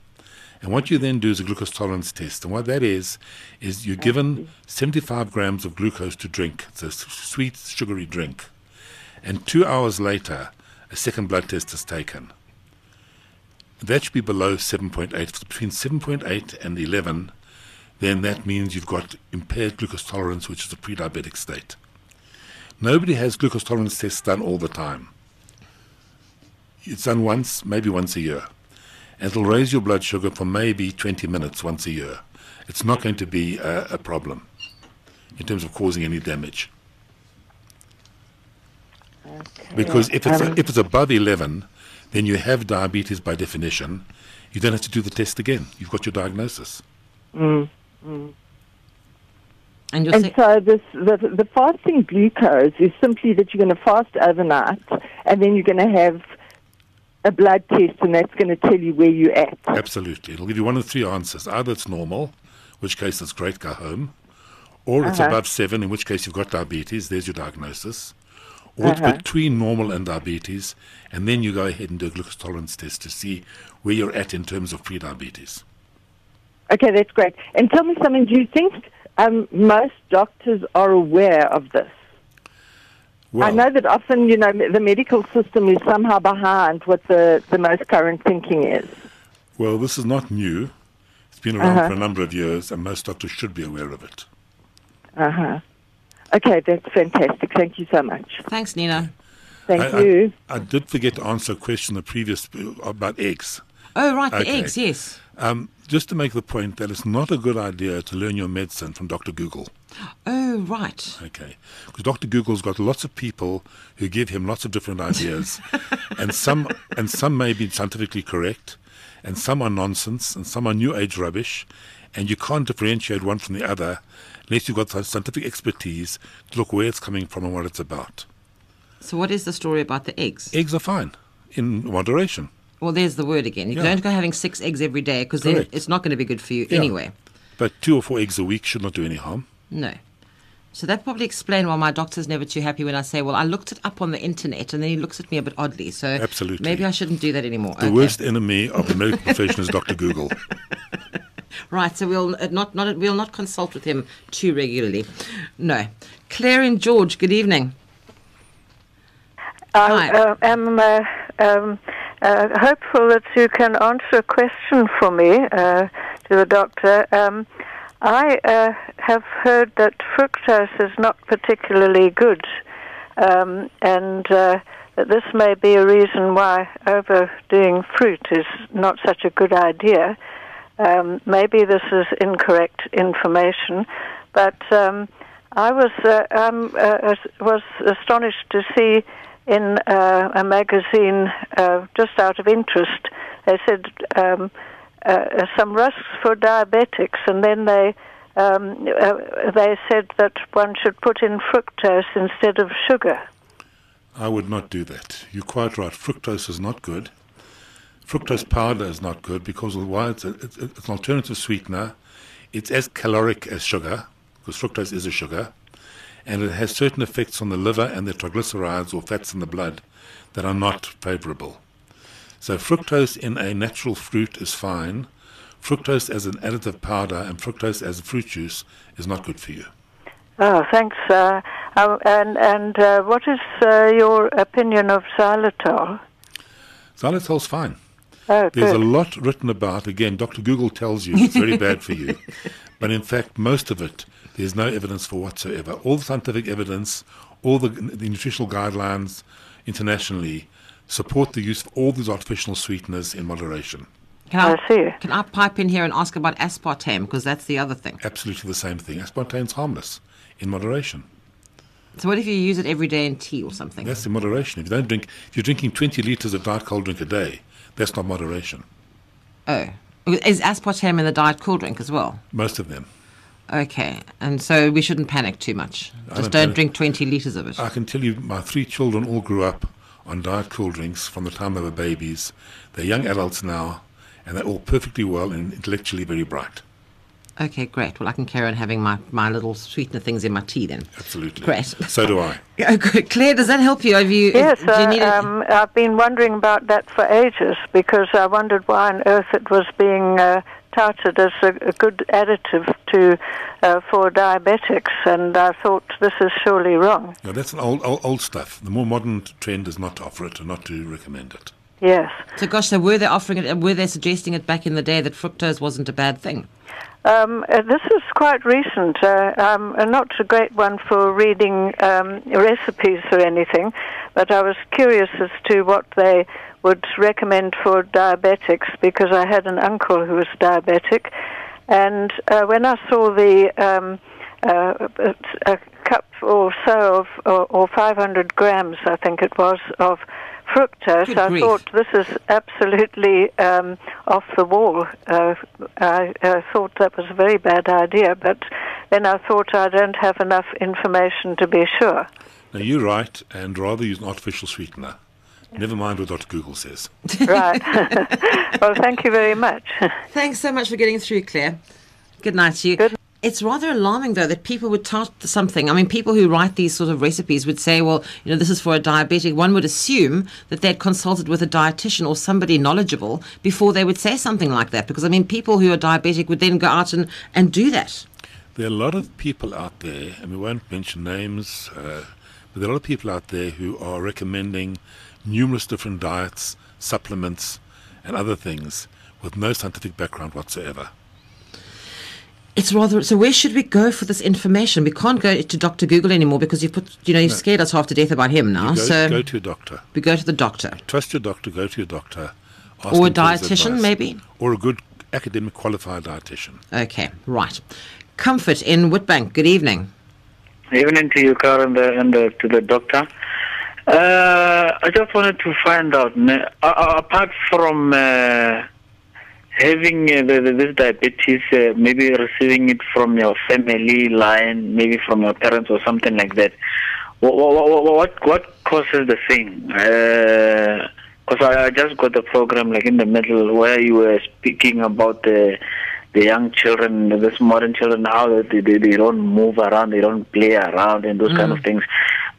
[0.62, 2.44] And what you then do is a glucose tolerance test.
[2.44, 3.18] And what that is,
[3.60, 6.66] is you're given 75 grams of glucose to drink.
[6.68, 8.44] It's a sweet, sugary drink.
[9.22, 10.50] And two hours later,
[10.90, 12.32] a second blood test is taken.
[13.82, 15.14] That should be below 7.8.
[15.14, 17.32] If it's between 7.8 and 11,
[18.00, 21.76] then that means you've got impaired glucose tolerance, which is a pre-diabetic state.
[22.80, 25.08] Nobody has glucose tolerance tests done all the time.
[26.84, 28.44] It's done once, maybe once a year.
[29.20, 32.20] And it'll raise your blood sugar for maybe 20 minutes once a year.
[32.68, 34.46] It's not going to be a, a problem
[35.38, 36.70] in terms of causing any damage.
[39.26, 39.68] Okay.
[39.76, 41.64] Because if it's, um, if it's above 11,
[42.12, 44.04] then you have diabetes by definition.
[44.52, 45.66] You don't have to do the test again.
[45.78, 46.82] You've got your diagnosis.
[47.34, 47.68] Mm,
[48.04, 48.34] mm.
[49.92, 54.16] And, and so this, the, the fasting glucose is simply that you're going to fast
[54.20, 54.82] overnight
[55.24, 56.22] and then you're going to have
[57.24, 59.58] a blood test and that's going to tell you where you're at.
[59.66, 60.34] Absolutely.
[60.34, 61.46] It'll give you one of three answers.
[61.46, 62.32] Either it's normal,
[62.80, 64.14] which case it's great, go home.
[64.86, 65.28] Or it's uh-huh.
[65.28, 68.14] above seven, in which case you've got diabetes, there's your diagnosis.
[68.76, 69.06] Or uh-huh.
[69.06, 70.74] it's between normal and diabetes,
[71.12, 73.44] and then you go ahead and do a glucose tolerance test to see
[73.82, 75.64] where you're at in terms of prediabetes.
[76.72, 77.34] Okay, that's great.
[77.54, 78.84] And tell me something, do you think
[79.20, 81.90] um, most doctors are aware of this.
[83.32, 87.42] Well, I know that often, you know, the medical system is somehow behind what the,
[87.50, 88.88] the most current thinking is.
[89.56, 90.70] Well, this is not new.
[91.30, 91.88] It's been around uh-huh.
[91.88, 94.24] for a number of years, and most doctors should be aware of it.
[95.16, 95.60] Uh huh.
[96.32, 97.52] Okay, that's fantastic.
[97.54, 98.40] Thank you so much.
[98.48, 99.12] Thanks, Nina.
[99.66, 100.32] Thank I, you.
[100.48, 102.48] I, I, did forget to answer a question the previous
[102.82, 103.60] about eggs.
[103.94, 104.44] Oh, right, okay.
[104.44, 105.20] the eggs, yes.
[105.36, 108.48] Um, just to make the point that it's not a good idea to learn your
[108.48, 109.32] medicine from Dr.
[109.32, 109.68] Google.
[110.26, 111.18] Oh, right.
[111.22, 111.56] Okay.
[111.86, 112.26] Because Dr.
[112.26, 113.62] Google's got lots of people
[113.96, 115.60] who give him lots of different ideas.
[116.18, 118.76] and some and some may be scientifically correct,
[119.22, 121.66] and some are nonsense, and some are new age rubbish,
[122.14, 124.00] and you can't differentiate one from the other
[124.48, 126.18] unless you've got scientific expertise
[126.50, 128.24] to look where it's coming from and what it's about.
[129.00, 130.50] So what is the story about the eggs?
[130.52, 131.12] Eggs are fine
[131.52, 132.48] in moderation.
[132.80, 133.70] Well, there's the word again.
[133.70, 133.82] You yeah.
[133.82, 136.54] don't go having six eggs every day because it's not going to be good for
[136.54, 136.78] you yeah.
[136.78, 137.12] anyway.
[137.58, 139.46] But two or four eggs a week should not do any harm.
[139.70, 139.92] No.
[140.72, 143.42] So that probably explains why my doctor's never too happy when I say, "Well, I
[143.42, 145.90] looked it up on the internet," and then he looks at me a bit oddly.
[145.90, 147.74] So absolutely, maybe I shouldn't do that anymore.
[147.74, 147.94] The okay.
[147.94, 150.30] worst enemy of the medical profession is Doctor Google.
[151.70, 151.96] right.
[151.96, 155.04] So we'll not not we'll not consult with him too regularly.
[155.58, 155.86] No.
[156.28, 157.18] Claire and George.
[157.18, 157.74] Good evening.
[159.74, 160.78] I uh, am.
[160.78, 161.00] Uh,
[161.40, 161.78] um,
[162.22, 165.88] uh, hopeful that you can answer a question for me uh,
[166.28, 167.06] to the doctor.
[167.12, 167.46] Um,
[168.02, 172.42] I uh, have heard that fructose is not particularly good,
[173.18, 174.60] um, and uh,
[174.96, 180.16] that this may be a reason why overdoing fruit is not such a good idea.
[180.78, 183.84] Um, maybe this is incorrect information,
[184.32, 185.06] but um,
[185.52, 189.04] I was uh, uh, was astonished to see
[189.46, 193.08] in uh, a magazine uh, just out of interest.
[193.44, 193.84] They said
[194.16, 194.50] um,
[195.06, 197.94] uh, some rusks for diabetics, and then they
[198.36, 199.14] um, uh,
[199.54, 203.20] they said that one should put in fructose instead of sugar.
[204.16, 205.24] I would not do that.
[205.32, 205.92] You're quite right.
[205.92, 207.10] Fructose is not good.
[208.06, 211.94] Fructose powder is not good because why it's, a, it's, it's an alternative sweetener.
[212.52, 214.06] It's as caloric as sugar
[214.40, 215.52] because fructose is a sugar
[216.26, 219.46] and it has certain effects on the liver and the triglycerides or fats in the
[219.46, 219.80] blood
[220.34, 221.60] that are not favorable.
[222.40, 225.06] So fructose in a natural fruit is fine.
[225.62, 228.64] Fructose as an additive powder and fructose as a fruit juice
[228.96, 229.66] is not good for you.
[230.38, 230.96] Oh, thanks.
[231.10, 231.42] Uh,
[231.76, 236.00] and and uh, what is uh, your opinion of xylitol?
[236.96, 237.76] Xylitol's fine.
[238.28, 238.80] Oh, There's good.
[238.80, 239.86] a lot written about.
[239.86, 240.40] Again, Dr.
[240.40, 242.16] Google tells you it's very bad for you,
[242.78, 245.72] but in fact, most of it there's no evidence for whatsoever.
[245.84, 247.04] All the scientific evidence,
[247.42, 249.22] all the, the nutritional guidelines
[249.66, 250.48] internationally
[250.90, 253.86] support the use of all these artificial sweeteners in moderation.
[254.28, 254.94] Can I, I see.
[255.00, 257.98] Can I pipe in here and ask about aspartame because that's the other thing?
[258.04, 258.98] Absolutely the same thing.
[258.98, 260.00] Aspartame's harmless
[260.40, 261.04] in moderation.
[261.98, 263.86] So what if you use it every day in tea or something?
[263.86, 264.60] That's in moderation.
[264.60, 267.40] If you don't drink, if you're drinking 20 liters of diet cold drink a day,
[267.76, 268.64] that's not moderation.
[269.48, 269.68] Oh,
[270.06, 272.20] is aspartame in the diet cool drink as well?
[272.32, 272.86] Most of them.
[273.52, 275.92] Okay, and so we shouldn't panic too much.
[276.14, 277.58] Just don't, don't drink 20 litres of it.
[277.58, 279.66] I can tell you, my three children all grew up
[280.06, 282.32] on diet cool drinks from the time they were babies.
[282.72, 283.82] They're young adults now,
[284.24, 286.62] and they're all perfectly well and intellectually very bright.
[287.40, 287.98] Okay, great.
[287.98, 290.82] Well, I can carry on having my, my little sweetener things in my tea then.
[290.98, 291.44] Absolutely.
[291.44, 291.64] Great.
[291.64, 292.38] So do I.
[292.68, 293.94] Oh, Claire, does that help you?
[293.94, 294.32] Have you?
[294.32, 298.26] Yes, do you need uh, um, I've been wondering about that for ages because I
[298.26, 300.42] wondered why on earth it was being uh,
[300.76, 303.18] touted as a, a good additive to
[303.62, 307.16] uh, for diabetics, and I thought this is surely wrong.
[307.24, 308.60] No, that's an old, old, old stuff.
[308.62, 311.52] The more modern trend is not to offer it and not to recommend it.
[311.80, 312.12] Yes.
[312.36, 313.56] So, gosh, so were they offering it?
[313.56, 316.46] Were they suggesting it back in the day that fructose wasn't a bad thing?
[317.04, 319.02] Um, uh, this is quite recent.
[319.02, 323.72] Uh, I'm not a great one for reading um, recipes or anything,
[324.14, 326.26] but I was curious as to what they
[326.62, 331.10] would recommend for diabetics because I had an uncle who was diabetic,
[331.68, 333.98] and uh, when I saw the um,
[334.42, 334.88] uh,
[335.46, 339.98] a cup or so of, or, or 500 grams, I think it was, of
[340.54, 341.06] fructose.
[341.06, 341.42] Good I grief.
[341.42, 344.86] thought this is absolutely um, off the wall.
[345.06, 345.34] Uh,
[345.78, 348.38] I, I thought that was a very bad idea, but
[348.90, 352.06] then I thought I don't have enough information to be sure.
[352.52, 354.96] Now, you're right, and rather use an artificial sweetener.
[355.52, 356.26] Never mind what Dr.
[356.28, 356.88] Google says.
[357.20, 357.60] Right.
[358.60, 359.64] well, thank you very much.
[360.10, 361.58] Thanks so much for getting through, Claire.
[362.22, 362.76] Good night to you.
[362.76, 365.68] Good- It's rather alarming, though, that people would tout something.
[365.68, 368.48] I mean, people who write these sort of recipes would say, well, you know, this
[368.48, 369.34] is for a diabetic.
[369.34, 373.98] One would assume that they'd consulted with a dietitian or somebody knowledgeable before they would
[373.98, 374.86] say something like that.
[374.86, 378.06] Because, I mean, people who are diabetic would then go out and, and do that.
[378.54, 382.06] There are a lot of people out there, and we won't mention names, uh,
[382.54, 384.78] but there are a lot of people out there who are recommending
[385.26, 387.60] numerous different diets, supplements,
[388.02, 388.88] and other things
[389.20, 390.88] with no scientific background whatsoever.
[392.60, 393.16] It's rather so.
[393.16, 394.84] Where should we go for this information?
[394.84, 397.72] We can't go to Doctor Google anymore because you've put, you know, you've scared us
[397.72, 398.74] half to death about him now.
[398.74, 399.80] Go, so go to a doctor.
[399.94, 402.32] we go to the doctor Trust your doctor, go to your doctor.
[402.84, 404.20] ask or a him dietitian, maybe.
[404.38, 404.80] Or a good
[405.14, 406.58] academic qualified dietitian.
[406.70, 407.58] Okay, right.
[408.18, 409.32] Comfort in Woodbank.
[409.32, 409.90] Good evening.
[410.70, 413.08] Evening to you, Carl, and, the, and the, to the doctor.
[413.86, 418.64] Uh, I just wanted to find out, uh, uh, apart from uh,
[419.60, 425.22] having uh, the, this diabetes, uh, maybe receiving it from your family line, maybe from
[425.22, 426.52] your parents or something like that,
[427.20, 429.66] what, what, what, what causes the thing?
[429.66, 434.80] Because I, I just got the program like in the middle where you were speaking
[434.80, 435.58] about the
[436.12, 440.30] the young children, the modern children, how they, they, they don't move around, they don't
[440.32, 441.84] play around, and those kind of things.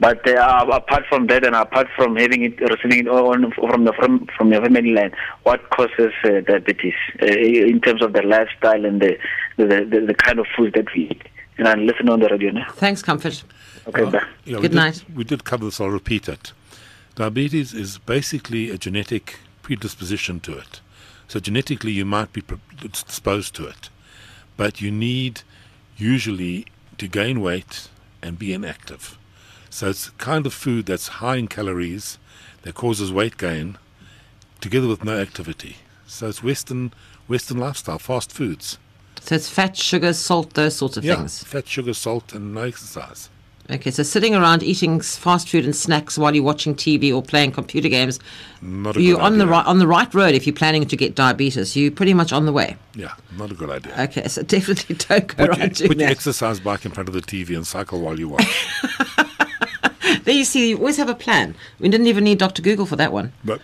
[0.01, 3.93] But uh, apart from that, and apart from having it, receiving it on, from the
[3.93, 7.25] from, from your family line, what causes uh, diabetes uh,
[7.71, 9.11] in terms of the lifestyle and the
[9.57, 11.21] the, the the kind of food that we eat?
[11.59, 12.67] And I listen on the radio now.
[12.71, 13.43] Thanks, Comfort.
[13.87, 14.23] Okay, bye.
[14.43, 15.05] Yeah, we Good did- night.
[15.15, 16.51] We did cover this, I'll repeat it.
[17.13, 20.81] Diabetes is basically a genetic predisposition to it.
[21.27, 23.89] So genetically, you might be predisposed to it,
[24.57, 25.41] but you need
[25.95, 26.65] usually
[26.97, 27.87] to gain weight
[28.23, 29.17] and be inactive.
[29.71, 32.19] So it's the kind of food that's high in calories
[32.63, 33.77] that causes weight gain,
[34.59, 35.77] together with no activity.
[36.05, 36.93] So it's Western
[37.27, 38.77] Western lifestyle, fast foods.
[39.21, 41.41] So it's fat, sugar, salt, those sorts of yeah, things.
[41.43, 43.29] fat, sugar, salt, and no exercise.
[43.69, 47.53] Okay, so sitting around eating fast food and snacks while you're watching TV or playing
[47.53, 48.19] computer games,
[48.61, 50.97] Not a you're good on the right on the right road if you're planning to
[50.97, 51.77] get diabetes.
[51.77, 52.75] You're pretty much on the way.
[52.95, 53.95] Yeah, not a good idea.
[54.01, 57.07] Okay, so definitely don't go Put, around your, doing put your exercise bike in front
[57.07, 58.67] of the TV and cycle while you watch.
[60.23, 61.55] There you see, you always have a plan.
[61.79, 62.61] We didn't even need Dr.
[62.61, 63.33] Google for that one.
[63.43, 63.61] but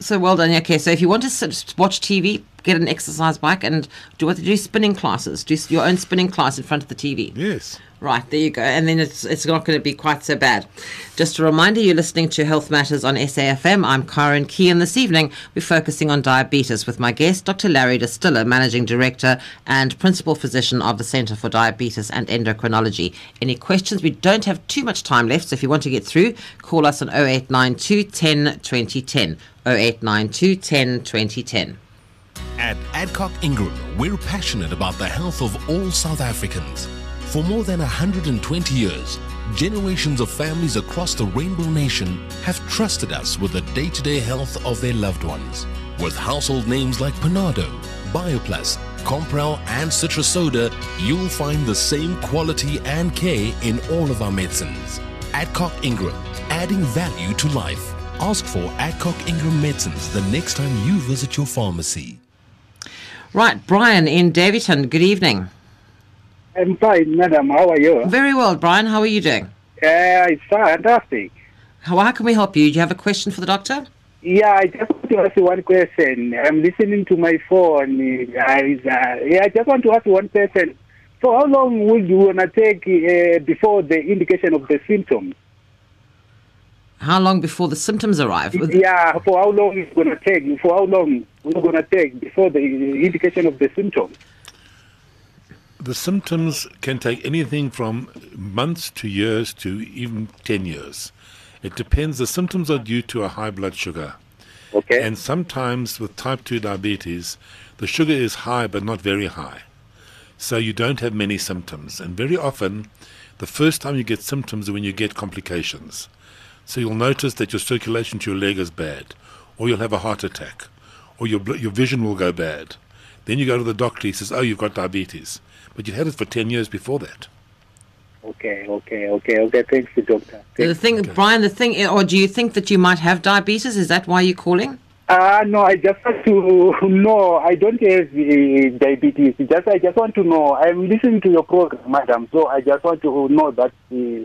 [0.00, 0.50] So well done.
[0.52, 4.26] Okay, so if you want to sit, watch TV, get an exercise bike and do
[4.26, 5.44] what do spinning classes.
[5.44, 7.32] Do your own spinning class in front of the TV.
[7.34, 8.60] yes, Right, there you go.
[8.60, 10.66] And then it's it's not going to be quite so bad.
[11.16, 13.82] Just a reminder, you're listening to Health Matters on SAFM.
[13.82, 17.70] I'm Karen Key, and this evening we're focusing on diabetes with my guest, Dr.
[17.70, 23.14] Larry Distiller, Managing Director and Principal Physician of the Centre for Diabetes and Endocrinology.
[23.40, 24.02] Any questions?
[24.02, 26.84] We don't have too much time left, so if you want to get through, call
[26.84, 29.38] us on 0892 10 2010.
[29.64, 31.78] 0892 10 2010.
[32.58, 36.86] At Adcock Ingram, we're passionate about the health of all South Africans.
[37.34, 39.18] For more than 120 years,
[39.56, 44.20] generations of families across the Rainbow Nation have trusted us with the day to day
[44.20, 45.66] health of their loved ones.
[45.98, 47.66] With household names like Panado,
[48.12, 50.70] Bioplus, Compral, and Citro Soda,
[51.00, 55.00] you'll find the same quality and care in all of our medicines.
[55.32, 56.14] Adcock Ingram,
[56.50, 57.94] adding value to life.
[58.20, 62.20] Ask for Adcock Ingram medicines the next time you visit your pharmacy.
[63.32, 65.48] Right, Brian in Daveyton, good evening.
[66.56, 67.50] I'm fine, madam.
[67.50, 68.04] How are you?
[68.06, 68.86] Very well, Brian.
[68.86, 69.44] How are you doing?
[69.82, 71.32] Uh, it's fantastic.
[71.80, 72.68] How, how can we help you?
[72.68, 73.86] Do you have a question for the doctor?
[74.22, 76.34] Yeah, I just want to ask you one question.
[76.42, 78.00] I'm listening to my phone.
[78.00, 80.78] Is, uh, yeah, I just want to ask you one question.
[81.20, 85.34] So, how long would you wanna take uh, before the indication of the symptoms?
[86.98, 88.54] How long before the symptoms arrive?
[88.72, 90.44] Yeah, for how long it's gonna take?
[90.60, 94.16] For how long it's gonna take before the indication of the symptoms?
[95.84, 101.12] The symptoms can take anything from months to years to even 10 years.
[101.62, 102.16] It depends.
[102.16, 104.14] The symptoms are due to a high blood sugar.
[104.72, 105.02] Okay.
[105.02, 107.36] And sometimes with type 2 diabetes,
[107.76, 109.62] the sugar is high but not very high.
[110.38, 112.00] So you don't have many symptoms.
[112.00, 112.90] And very often,
[113.38, 116.08] the first time you get symptoms is when you get complications.
[116.64, 119.14] So you'll notice that your circulation to your leg is bad,
[119.58, 120.68] or you'll have a heart attack,
[121.18, 122.76] or your, your vision will go bad.
[123.26, 125.40] Then you go to the doctor, he says, Oh, you've got diabetes.
[125.74, 127.28] But you'd had it for 10 years before that.
[128.24, 129.62] Okay, okay, okay, okay.
[129.70, 130.42] Thanks, doctor.
[130.56, 131.10] So the thing, Okay.
[131.12, 133.76] Brian, the thing, or do you think that you might have diabetes?
[133.76, 134.78] Is that why you're calling?
[135.06, 137.36] Uh, no, I just want to know.
[137.36, 139.34] I don't have uh, diabetes.
[139.38, 140.54] Just I just want to know.
[140.54, 142.26] I'm listening to your program, madam.
[142.32, 144.24] So I just want to know that uh,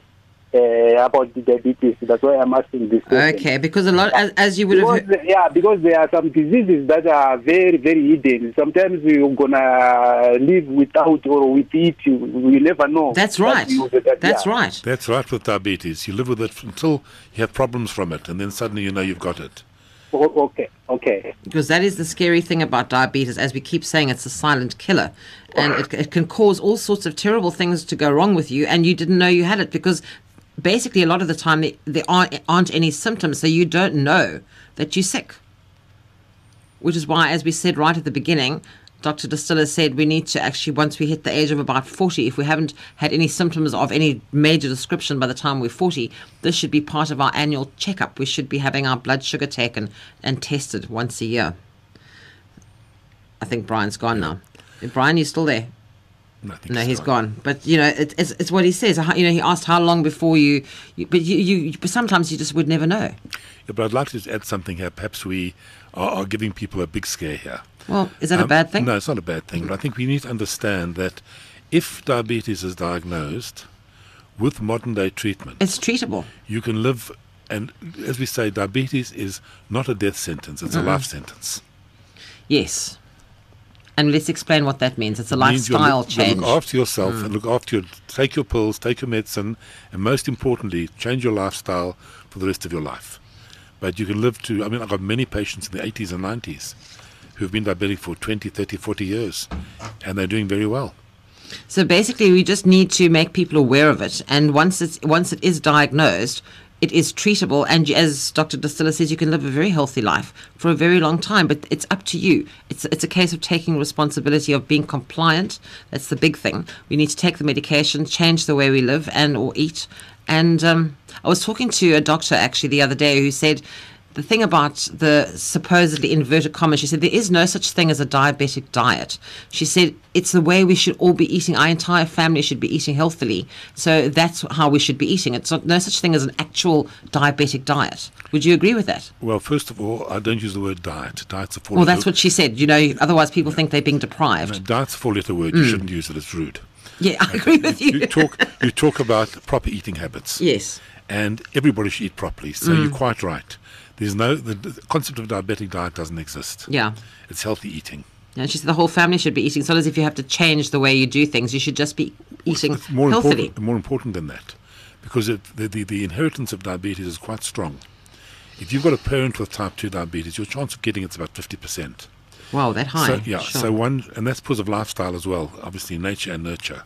[0.53, 1.95] uh, about the diabetes.
[2.01, 3.35] That's why I'm asking this question.
[3.39, 5.07] Okay, because a lot, as, as you would have.
[5.07, 8.53] Because, yeah, because there are some diseases that are very, very hidden.
[8.57, 11.95] Sometimes you're gonna live without or with it.
[12.03, 12.17] You,
[12.51, 13.13] you never know.
[13.13, 13.67] That's right.
[13.67, 14.51] that- That's yeah.
[14.51, 14.81] right.
[14.83, 16.07] That's right with diabetes.
[16.07, 17.03] You live with it until
[17.35, 19.63] you have problems from it, and then suddenly you know you've got it.
[20.11, 21.35] O- Okay, okay.
[21.43, 23.37] Because that is the scary thing about diabetes.
[23.37, 25.11] As we keep saying, it's a silent killer.
[25.55, 28.65] And it, it can cause all sorts of terrible things to go wrong with you,
[28.65, 30.01] and you didn't know you had it because
[30.61, 34.41] basically a lot of the time there, aren't, aren't any symptoms, so you don't know
[34.75, 35.35] that you're sick.
[36.79, 38.61] Which is why, as we said right at the beginning,
[39.01, 39.27] Dr.
[39.27, 42.37] Distiller said we need to actually, once we hit the age of about 40, if
[42.37, 46.55] we haven't had any symptoms of any major description by the time we're 40, this
[46.55, 48.19] should be part of our annual checkup.
[48.19, 49.89] We should be having our blood sugar taken
[50.21, 51.55] and tested once a year.
[53.41, 54.41] I think Brian's gone now.
[54.93, 55.67] Brian, you're still there?
[56.41, 57.35] No, No, he's gone.
[57.43, 58.97] But you know, it, it's it's what he says.
[59.15, 60.63] You know, he asked how long before you,
[60.95, 63.13] you but you, you but sometimes you just would never know.
[63.67, 64.89] Yeah, but I'd like to just add something here.
[64.89, 65.53] Perhaps we
[65.93, 67.61] are, are giving people a big scare here.
[67.89, 68.85] Well, is that a Um, bad thing?
[68.85, 69.67] No, it's not a bad thing.
[69.67, 71.21] But I think we need to understand that
[71.71, 73.65] if diabetes is diagnosed
[74.37, 76.23] with modern day treatment, It's treatable.
[76.47, 77.11] you can live.
[77.49, 77.73] And
[78.07, 80.83] as we say, diabetes is not a death sentence; it's Mm-mm.
[80.83, 81.61] a life sentence.
[82.47, 82.97] Yes.
[83.99, 85.19] And let's explain what that means.
[85.19, 86.37] It's a It lifestyle look, change.
[86.39, 87.25] Look after yourself Mm.
[87.25, 87.85] and look after your.
[88.07, 89.57] Take your pills, take your medicine,
[89.91, 91.97] and most importantly, change your lifestyle
[92.29, 93.19] for the rest of your life.
[93.81, 94.63] But you can live to.
[94.63, 96.75] I mean, I've got many patients in the 80s and 90s
[97.35, 99.49] who've been diabetic for 20, 30, 40 years,
[100.05, 100.93] and they're doing very well.
[101.67, 105.33] So basically, we just need to make people aware of it, and once it's once
[105.33, 106.41] it is diagnosed,
[106.81, 107.65] it is treatable.
[107.69, 108.57] And as Dr.
[108.57, 111.47] Distiller says, you can live a very healthy life for a very long time.
[111.47, 112.47] But it's up to you.
[112.69, 115.59] It's it's a case of taking responsibility of being compliant.
[115.91, 116.67] That's the big thing.
[116.87, 119.87] We need to take the medication, change the way we live and or eat.
[120.27, 123.61] And um, I was talking to a doctor actually the other day who said
[124.19, 127.99] the thing about the supposedly inverted commas, she said there is no such thing as
[127.99, 129.17] a diabetic diet.
[129.51, 131.55] She said it's the way we should all be eating.
[131.55, 133.47] Our entire family should be eating healthily.
[133.75, 135.33] So that's how we should be eating.
[135.35, 138.09] It's not, no such thing as an actual diabetic diet.
[138.31, 139.09] Would you agree with that?
[139.21, 141.25] Well, first of all, I don't use the word diet.
[141.29, 142.59] Diet's a four Well, that's what she said.
[142.59, 144.65] You know, otherwise people think they're being deprived.
[144.65, 145.55] Diet's a four-letter word.
[145.55, 145.69] You Mm.
[145.69, 146.17] shouldn't use it.
[146.17, 146.59] It's rude.
[146.99, 147.91] Yeah, I agree with you.
[147.99, 150.41] you talk you talk about proper eating habits.
[150.41, 150.81] Yes.
[151.07, 152.53] And everybody should eat properly.
[152.53, 152.83] So Mm.
[152.83, 153.57] you're quite right.
[153.99, 156.65] There's no the, the concept of diabetic diet doesn't exist.
[156.69, 156.93] Yeah.
[157.29, 158.03] It's healthy eating.
[158.35, 159.59] And she said the whole family should be eating.
[159.61, 161.53] It's not as if you have to change the way you do things.
[161.53, 162.13] You should just be
[162.45, 163.47] eating It's more healthily.
[163.47, 164.55] important more important than that.
[165.01, 167.79] Because it, the, the the inheritance of diabetes is quite strong.
[168.59, 171.33] If you've got a parent with type 2 diabetes, your chance of getting it's about
[171.33, 172.07] 50%.
[172.51, 173.07] Wow, that high.
[173.07, 173.61] So, yeah, Sure.
[173.61, 176.83] so one, and that's because of lifestyle as well, obviously nature and nurture.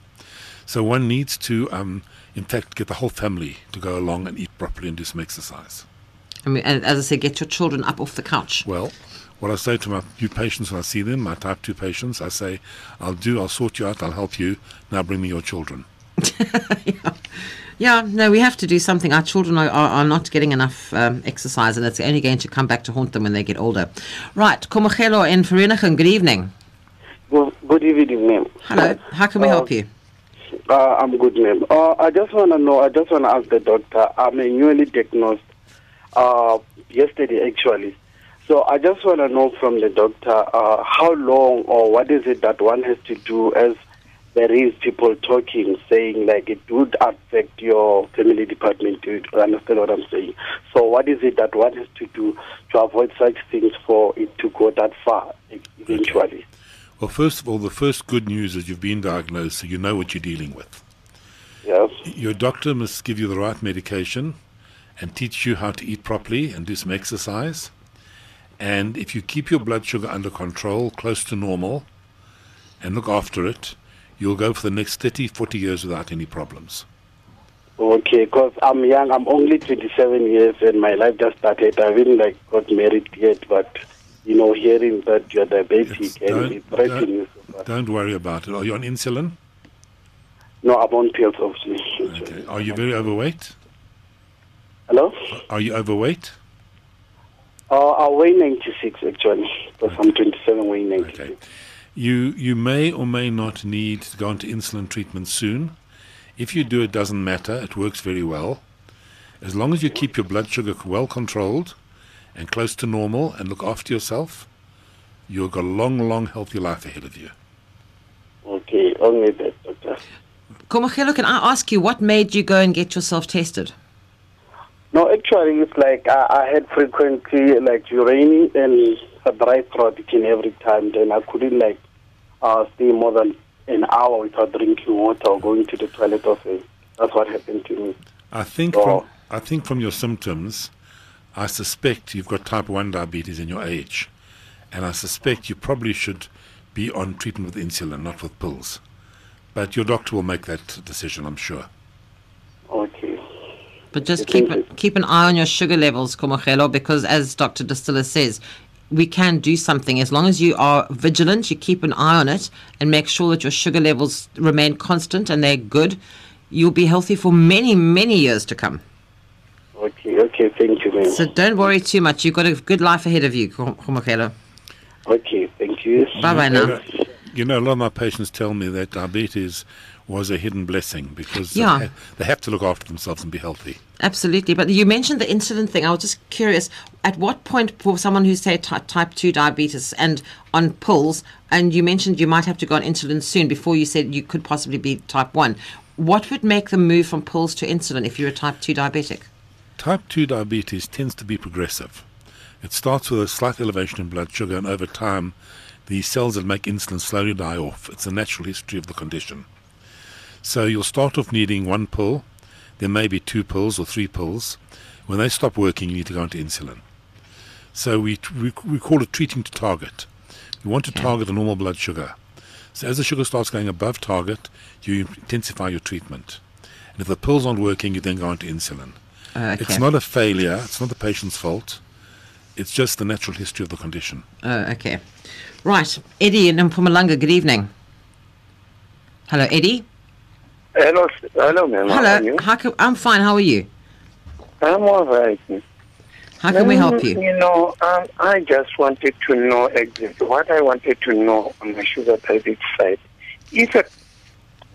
[0.68, 2.03] So one needs to, um,
[2.36, 5.20] in fact, get the whole family to go along and eat properly and do some
[5.20, 5.86] exercise.
[6.45, 8.65] I mean, and as I say, get your children up off the couch.
[8.65, 8.91] Well,
[9.39, 12.21] what I say to my new patients when I see them, my type 2 patients,
[12.21, 12.59] I say,
[12.99, 14.57] I'll do, I'll sort you out, I'll help you.
[14.91, 15.85] Now bring me your children.
[17.79, 19.11] Yeah, no, we have to do something.
[19.11, 22.47] Our children are, are, are not getting enough um, exercise, and it's only going to
[22.47, 23.89] come back to haunt them when they get older.
[24.35, 26.51] Right, Kamogelo in Vereeniging, good evening.
[27.29, 28.45] Good, good evening, ma'am.
[28.61, 29.87] Hello, how can we help you?
[30.69, 31.65] Uh, I'm good, ma'am.
[31.69, 34.07] Uh, I just want to know, I just want to ask the doctor.
[34.17, 35.41] I'm a newly diagnosed
[36.16, 36.59] uh,
[36.89, 37.95] yesterday, actually.
[38.47, 42.24] So I just want to know from the doctor uh, how long or what is
[42.26, 43.76] it that one has to do as
[44.34, 49.01] there is people talking, saying like it would affect your family department.
[49.01, 50.34] Do you understand what I'm saying?
[50.74, 52.38] So what is it that one has to do
[52.72, 55.34] to avoid such things for it to go that far
[55.80, 56.45] eventually?
[56.99, 59.95] Well, first of all, the first good news is you've been diagnosed, so you know
[59.95, 60.84] what you're dealing with.
[61.66, 61.91] Yes.
[62.05, 64.34] Your doctor must give you the right medication
[64.99, 67.71] and teach you how to eat properly and do some exercise.
[68.59, 71.85] And if you keep your blood sugar under control, close to normal,
[72.81, 73.75] and look after it,
[74.19, 76.85] you'll go for the next 30, 40 years without any problems.
[77.79, 79.11] Okay, because I'm young.
[79.11, 81.79] I'm only 27 years, and my life just started.
[81.79, 83.77] I haven't like got married yet, but
[84.25, 87.27] you know, hearing that you're diabetic and Don't, it threatens you.
[87.51, 88.53] don't, don't worry about it.
[88.53, 89.31] Are you on insulin?
[90.61, 92.21] No, I'm on pills, obviously.
[92.21, 92.45] Okay.
[92.45, 93.53] Are you very overweight?
[94.88, 95.13] Hello?
[95.49, 96.31] Are you overweight?
[97.71, 101.19] Uh, I weigh 96 actually, because I'm 27 weighing 96.
[101.19, 101.36] Okay.
[101.95, 105.77] You you may or may not need to go into insulin treatment soon.
[106.38, 107.53] If you do, it doesn't matter.
[107.53, 108.61] It works very well.
[109.41, 111.75] As long as you keep your blood sugar well controlled
[112.36, 114.47] and close to normal and look after yourself,
[115.29, 117.29] you've got a long, long, healthy life ahead of you.
[118.45, 119.97] Okay, only that, doctor.
[120.69, 123.71] Kamogelo, can I ask you what made you go and get yourself tested?
[124.93, 130.25] No, actually, it's like I, I had frequently like urine and a dry throat and
[130.25, 130.91] every time.
[130.91, 131.79] Then I couldn't like
[132.41, 133.35] uh, stay more than
[133.67, 136.25] an hour without drinking water or going to the toilet.
[136.25, 136.61] Or so.
[136.99, 137.95] That's what happened to me.
[138.31, 138.83] I think Oh.
[138.83, 140.69] from I think from your symptoms,
[141.35, 144.09] I suspect you've got type one diabetes in your age,
[144.71, 146.27] and I suspect you probably should
[146.75, 148.79] be on treatment with insulin, not with pills.
[149.55, 151.65] But your doctor will make that decision, I'm sure.
[152.69, 153.03] Okay.
[153.93, 157.63] But just keep keep an eye on your sugar levels, Kamogelo, because as Dr.
[157.63, 158.41] Distiller says,
[158.91, 161.49] we can do something as long as you are vigilant.
[161.49, 165.29] You keep an eye on it and make sure that your sugar levels remain constant
[165.29, 165.97] and they're good.
[166.49, 168.81] You'll be healthy for many, many years to come.
[169.75, 171.11] Okay, okay, thank you, ma'am.
[171.11, 172.23] So don't worry too much.
[172.23, 174.31] You've got a good life ahead of you, Kamogelo.
[175.07, 176.05] Okay, thank you.
[176.21, 176.79] Bye bye now.
[177.33, 179.65] You know, a lot of my patients tell me that diabetes
[180.08, 181.80] was a hidden blessing because Yeah.
[181.80, 183.78] they, they have to look after themselves and be healthy.
[184.01, 184.54] Absolutely.
[184.54, 185.86] But you mentioned the insulin thing.
[185.86, 186.70] I was just curious
[187.06, 190.22] at what point for someone who's, say, ty- type 2 diabetes and
[190.54, 193.86] on pills, and you mentioned you might have to go on insulin soon before you
[193.86, 195.56] said you could possibly be type 1.
[195.95, 199.22] What would make them move from pills to insulin if you're a type 2 diabetic?
[199.78, 202.04] Type 2 diabetes tends to be progressive.
[202.62, 205.34] It starts with a slight elevation in blood sugar, and over time,
[205.88, 207.89] the cells that make insulin slowly die off.
[207.89, 209.45] It's a natural history of the condition.
[210.43, 212.23] So you'll start off needing one pill,
[212.79, 214.57] there may be two pills or three pills.
[215.07, 216.79] When they stop working, you need to go into insulin.
[217.71, 220.05] So we, we, we call it treating to target.
[220.63, 222.15] You want to target a normal blood sugar.
[222.73, 224.49] So as the sugar starts going above target,
[224.83, 226.39] you intensify your treatment.
[226.93, 228.91] And if the pills aren't working, you then go into insulin.
[229.35, 230.59] Uh, It's not a failure.
[230.63, 231.79] It's not the patient's fault.
[232.55, 234.23] It's just the natural history of the condition.
[234.43, 234.99] Oh, okay.
[235.63, 235.97] Right.
[236.21, 237.69] Eddie in Mpumalanga, good evening.
[239.29, 239.85] Hello, Eddie.
[240.76, 241.88] Hello, hello, ma'am.
[241.88, 242.26] How are Hello.
[242.26, 242.38] you?
[242.39, 243.21] How can, I'm fine.
[243.21, 243.67] How are you?
[244.61, 245.39] I'm all right.
[246.39, 247.21] How can we help you?
[247.21, 251.74] You know, um, I just wanted to know exactly what I wanted to know on
[251.74, 252.99] the sugar diabetes side.
[253.51, 253.86] If a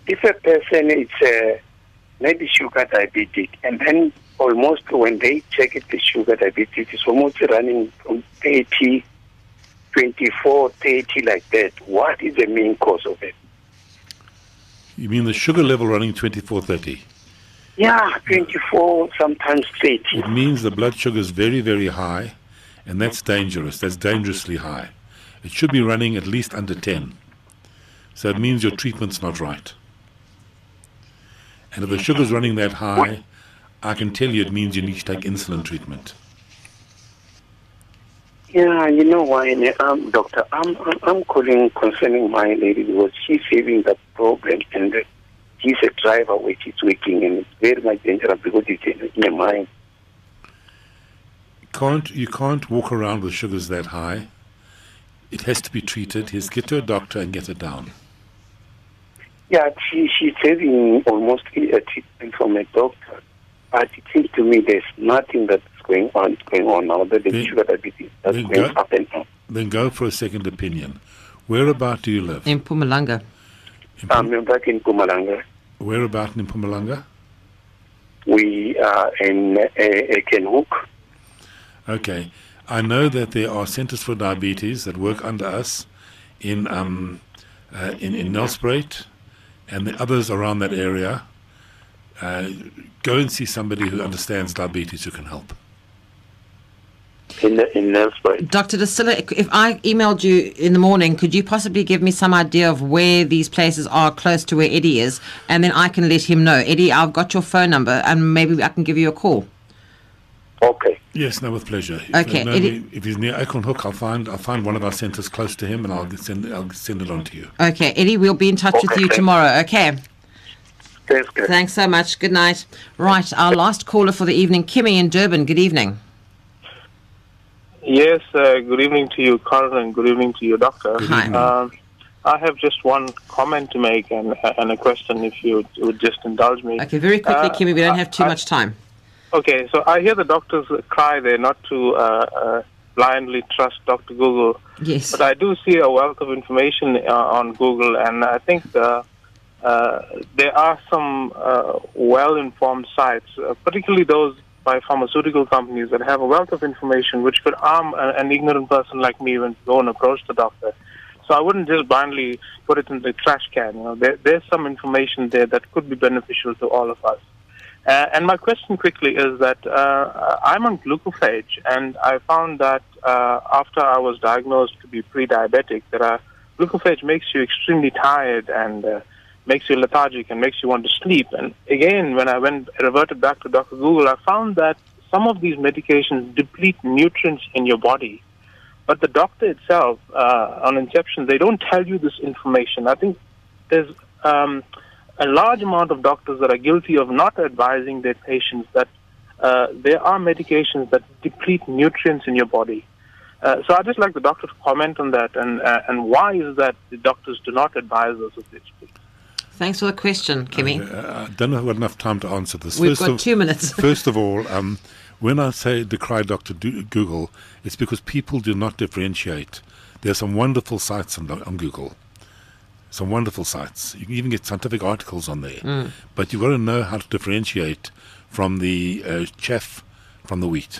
[0.07, 1.59] if a person is uh,
[2.21, 7.41] maybe sugar diabetic, and then almost when they check it, the sugar diabetes is almost
[7.41, 9.03] running from 30,
[9.91, 11.73] 24, 30 like that.
[11.87, 13.35] What is the main cause of it?
[14.99, 17.01] You mean the sugar level running 2430?
[17.77, 20.03] Yeah, 24, sometimes 30.
[20.11, 22.33] It means the blood sugar is very, very high,
[22.85, 23.79] and that's dangerous.
[23.79, 24.89] That's dangerously high.
[25.41, 27.13] It should be running at least under 10.
[28.13, 29.73] So it means your treatment's not right.
[31.73, 33.23] And if the sugar's running that high,
[33.81, 36.13] I can tell you it means you need to take insulin treatment.
[38.49, 40.43] Yeah, you know why, um, doctor?
[40.51, 44.99] I'm, I'm I'm calling concerning my lady because she's having that problem, and uh,
[45.59, 49.21] he's a driver which is working, and it's very much dangerous because it's in, in
[49.21, 49.67] the mind.
[51.73, 54.27] Can't you can't walk around with sugars that high.
[55.31, 56.31] It has to be treated.
[56.31, 57.91] He has to get to a doctor and get it down.
[59.49, 63.21] Yeah, she she's having almost a treatment from a doctor,
[63.71, 67.03] but it seems to me there's nothing that's going on going on now.
[67.05, 69.25] That the Then- sugar diabetes that's then going go- up and down.
[69.49, 70.99] Then go for a second opinion.
[71.47, 72.45] Where about do you live?
[72.47, 73.23] In Mpumalanga.
[74.09, 75.43] I'm back in Mpumalanga.
[75.79, 77.03] Whereabout in Mpumalanga?
[78.25, 80.67] We are in uh, Acornhoek.
[81.87, 82.31] Okay.
[82.67, 85.87] I know that there are centers for diabetes that work under us
[86.39, 87.19] in um,
[87.73, 89.05] uh, in, in Nelspruit
[89.67, 91.23] and the others around that area.
[92.21, 92.49] Uh,
[93.03, 95.53] go and see somebody who understands diabetes who can help.
[97.41, 98.49] In the, in Nelspruit.
[98.51, 98.77] Dr.
[98.77, 102.69] Distiller, if I emailed you in the morning, could you possibly give me some idea
[102.69, 105.21] of where these places are close to where Eddie is?
[105.47, 106.55] And then I can let him know.
[106.55, 109.47] Eddie, I've got your phone number and maybe I can give you a call.
[110.61, 110.99] Okay.
[111.13, 112.01] Yes, no, with pleasure.
[112.09, 114.83] If, Okay, uh, no, Eddie- if he's near Acornhoek, I'll find I'll find one of
[114.83, 117.47] our centers close to him, and I'll send I'll send it on to you.
[117.59, 119.15] Okay, Eddie, we'll be in touch with you thanks.
[119.15, 119.59] tomorrow.
[119.59, 119.97] Okay.
[121.07, 121.29] Thanks.
[121.47, 122.19] Thanks so much.
[122.19, 122.65] Good night.
[122.97, 125.45] Right, our last caller for the evening, Kimmy in Durban.
[125.45, 125.97] Good evening.
[127.83, 130.97] Yes, uh, good evening to you, Karen, and good evening to you, Doctor.
[131.01, 131.27] Hi.
[131.33, 131.71] Um,
[132.25, 136.19] I have just one comment to make and, and a question, if you would just
[136.25, 136.79] indulge me.
[136.81, 138.75] Okay, very quickly, Uh, Kimmy, we don't have too I- much time.
[139.31, 142.61] Okay, so I hear the doctors cry there not to uh, uh,
[142.95, 144.15] blindly trust Dr.
[144.15, 144.59] Google.
[144.81, 145.11] Yes.
[145.11, 149.03] But I do see a wealth of information uh, on Google, and I think uh,
[149.63, 150.01] uh,
[150.35, 154.35] there are some uh, well-informed sites, uh, particularly those
[154.69, 158.67] by pharmaceutical companies that have a wealth of information which could arm a, an ignorant
[158.75, 160.71] person like me when go and approach the doctor.
[161.25, 163.71] So I wouldn't just blindly put it in the trash can.
[163.77, 167.21] You know, there, there's some information there that could be beneficial to all of us.
[167.87, 172.83] Uh, and my question quickly is that uh, I'm on glucophage, and I found that
[173.01, 176.17] uh, after I was diagnosed to be pre-diabetic, that uh,
[176.59, 179.01] glucophage makes you extremely tired and uh,
[179.49, 181.27] makes you lethargic and makes you want to sleep.
[181.39, 181.47] And
[181.77, 183.75] again, when I went reverted back to Dr.
[183.83, 184.77] Google, I found that
[185.11, 188.15] some of these medications deplete nutrients in your body.
[188.85, 192.87] But the doctor itself, uh, on inception, they don't tell you this information.
[192.87, 193.17] I think
[193.69, 193.91] there's
[194.23, 194.63] um,
[195.19, 198.87] a large amount of doctors that are guilty of not advising their patients that
[199.39, 202.85] uh, there are medications that deplete nutrients in your body.
[203.41, 206.33] Uh, so I'd just like the doctor to comment on that and uh, and why
[206.33, 208.98] is that the doctors do not advise us of this, please.
[209.59, 210.79] Thanks for the question, Kimmy.
[210.79, 212.79] Uh, I don't know if I've got enough time to answer this.
[212.79, 213.73] We've got two minutes.
[213.87, 214.79] first of all, um,
[215.19, 216.53] when I say decry Dr.
[216.53, 217.29] Do- Google,
[217.65, 219.61] it's because people do not differentiate.
[219.99, 221.97] There are some wonderful sites on, on Google,
[222.89, 223.95] some wonderful sites.
[223.95, 225.59] You can even get scientific articles on there.
[225.59, 225.91] Mm.
[226.15, 227.91] But you've got to know how to differentiate
[228.29, 229.83] from the uh, chaff
[230.25, 230.79] from the wheat.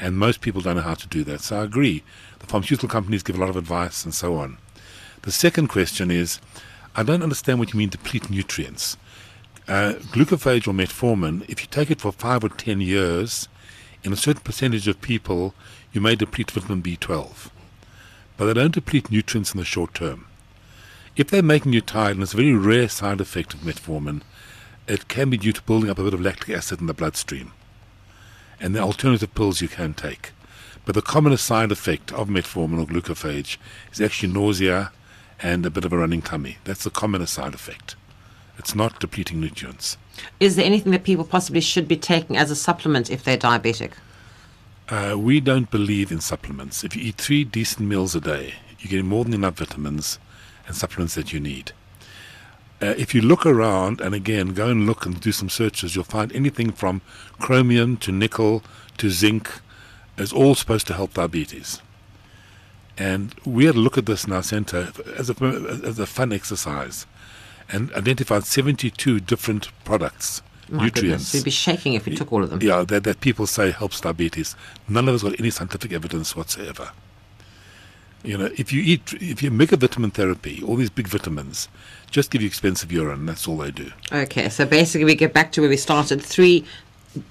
[0.00, 1.42] And most people don't know how to do that.
[1.42, 2.02] So I agree.
[2.40, 4.58] The pharmaceutical companies give a lot of advice and so on.
[5.22, 6.40] The second question is
[6.94, 8.96] I don't understand what you mean deplete nutrients.
[9.68, 13.48] Uh, glucophage or metformin, if you take it for five or ten years,
[14.02, 15.54] in a certain percentage of people,
[15.92, 17.50] you may deplete vitamin B12.
[18.36, 20.26] But they don't deplete nutrients in the short term.
[21.16, 24.22] If they're making you tired, and it's a very rare side effect of metformin,
[24.88, 27.52] it can be due to building up a bit of lactic acid in the bloodstream.
[28.58, 30.32] And the alternative pills you can take.
[30.84, 33.58] But the commonest side effect of metformin or glucophage
[33.92, 34.90] is actually nausea
[35.42, 36.58] and a bit of a running tummy.
[36.64, 37.96] That's the commonest side effect.
[38.58, 39.96] It's not depleting nutrients.
[40.38, 43.92] Is there anything that people possibly should be taking as a supplement if they're diabetic?
[44.88, 46.84] Uh, we don't believe in supplements.
[46.84, 50.18] If you eat three decent meals a day, you're getting more than enough vitamins
[50.66, 51.72] and supplements that you need.
[52.82, 56.04] Uh, if you look around, and again, go and look and do some searches, you'll
[56.04, 57.02] find anything from
[57.38, 58.62] chromium to nickel
[58.98, 59.50] to zinc
[60.16, 61.80] is all supposed to help diabetes.
[63.00, 65.44] And we had a look at this in our center as a,
[65.84, 67.06] as a fun exercise
[67.70, 71.32] and identified 72 different products, My nutrients.
[71.32, 72.60] goodness, we'd be shaking if we took all of them.
[72.60, 74.54] Yeah, that, that people say helps diabetes.
[74.86, 76.90] None of us got any scientific evidence whatsoever.
[78.22, 81.68] You know, if you eat, if you make a vitamin therapy, all these big vitamins,
[82.10, 83.24] just give you expensive urine.
[83.24, 83.92] That's all they do.
[84.12, 86.20] Okay, so basically we get back to where we started.
[86.20, 86.66] Three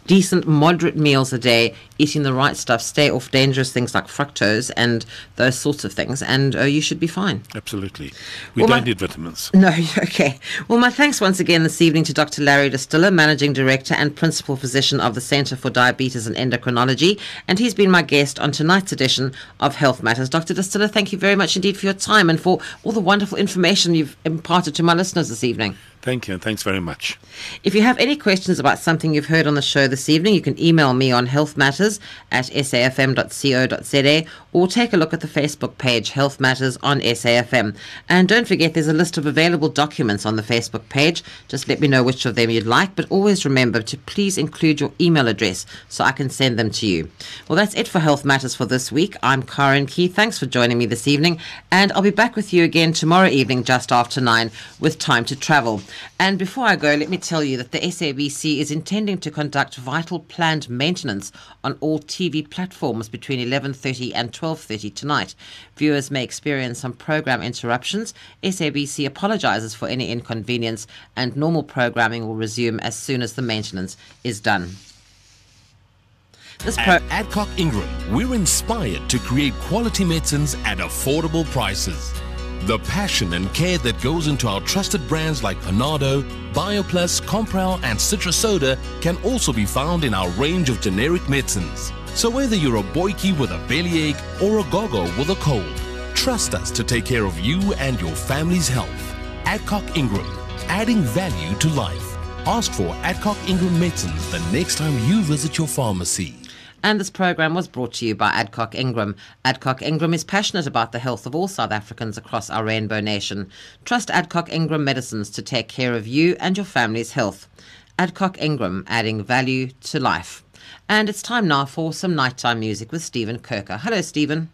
[0.07, 4.71] decent, moderate meals a day, eating the right stuff, stay off dangerous things like fructose
[4.75, 5.05] and
[5.37, 7.43] those sorts of things, and uh, you should be fine.
[7.55, 8.11] Absolutely.
[8.55, 9.51] We Well, don't my- need vitamins.
[9.59, 10.39] No, okay.
[10.67, 12.41] Well, my thanks once again this evening to Dr.
[12.41, 17.59] Larry Distiller, Managing Director and Principal Physician of the Centre for Diabetes and Endocrinology, and
[17.59, 20.29] he's been my guest on tonight's edition of Health Matters.
[20.29, 20.53] Dr.
[20.53, 23.95] Distiller, thank you very much indeed for your time and for all the wonderful information
[23.95, 25.75] you've imparted to my listeners this evening.
[26.01, 27.19] Thank you, and thanks very much.
[27.65, 30.39] If you have any questions about something you've heard on the show this evening, you
[30.39, 31.99] can email me on healthmatters
[32.31, 37.75] at safm.co.za or take a look at the Facebook page Health Matters on SAFM.
[38.07, 41.21] And don't forget there's a list of available documents on the Facebook page.
[41.49, 44.79] Just let me know which of them you'd like, but always remember to please include
[44.79, 47.11] your email address so I can send them to you.
[47.49, 49.17] Well, that's it for Health Matters for this week.
[49.21, 50.07] I'm Karen Key.
[50.07, 51.39] Thanks for joining me this evening,
[51.71, 55.35] and I'll be back with you again tomorrow evening just after 9 with Time to
[55.35, 55.81] Travel.
[56.19, 59.75] And before I go, let me tell you that the SABC is intending to conduct
[59.75, 61.31] vital planned maintenance
[61.63, 65.35] on all TV platforms between 11:30 and 12:30 tonight.
[65.75, 68.13] Viewers may experience some program interruptions.
[68.43, 73.97] SABC apologizes for any inconvenience and normal programming will resume as soon as the maintenance
[74.23, 74.75] is done.
[76.63, 82.13] This pro- At Adcock Ingram, we're inspired to create quality medicines at affordable prices.
[82.63, 87.97] The passion and care that goes into our trusted brands like Panado, BioPlus, Compral, and
[87.97, 91.91] Citro Soda can also be found in our range of generic medicines.
[92.13, 95.75] So whether you're a boykie with a bellyache or a gogo with a cold,
[96.15, 99.15] trust us to take care of you and your family's health.
[99.45, 100.27] Adcock Ingram,
[100.67, 102.17] adding value to life.
[102.45, 106.38] Ask for Adcock Ingram medicines the next time you visit your pharmacy.
[106.81, 109.15] And this program was brought to you by Adcock Ingram.
[109.43, 113.49] Adcock Ingram is passionate about the health of all South Africans across our rainbow nation.
[113.83, 117.47] Trust Adcock Ingram medicines to take care of you and your family's health.
[117.97, 120.43] Adcock Ingram, adding value to life.
[120.87, 123.79] And it's time now for some nighttime music with Stephen Kirker.
[123.81, 124.49] Hello, Stephen.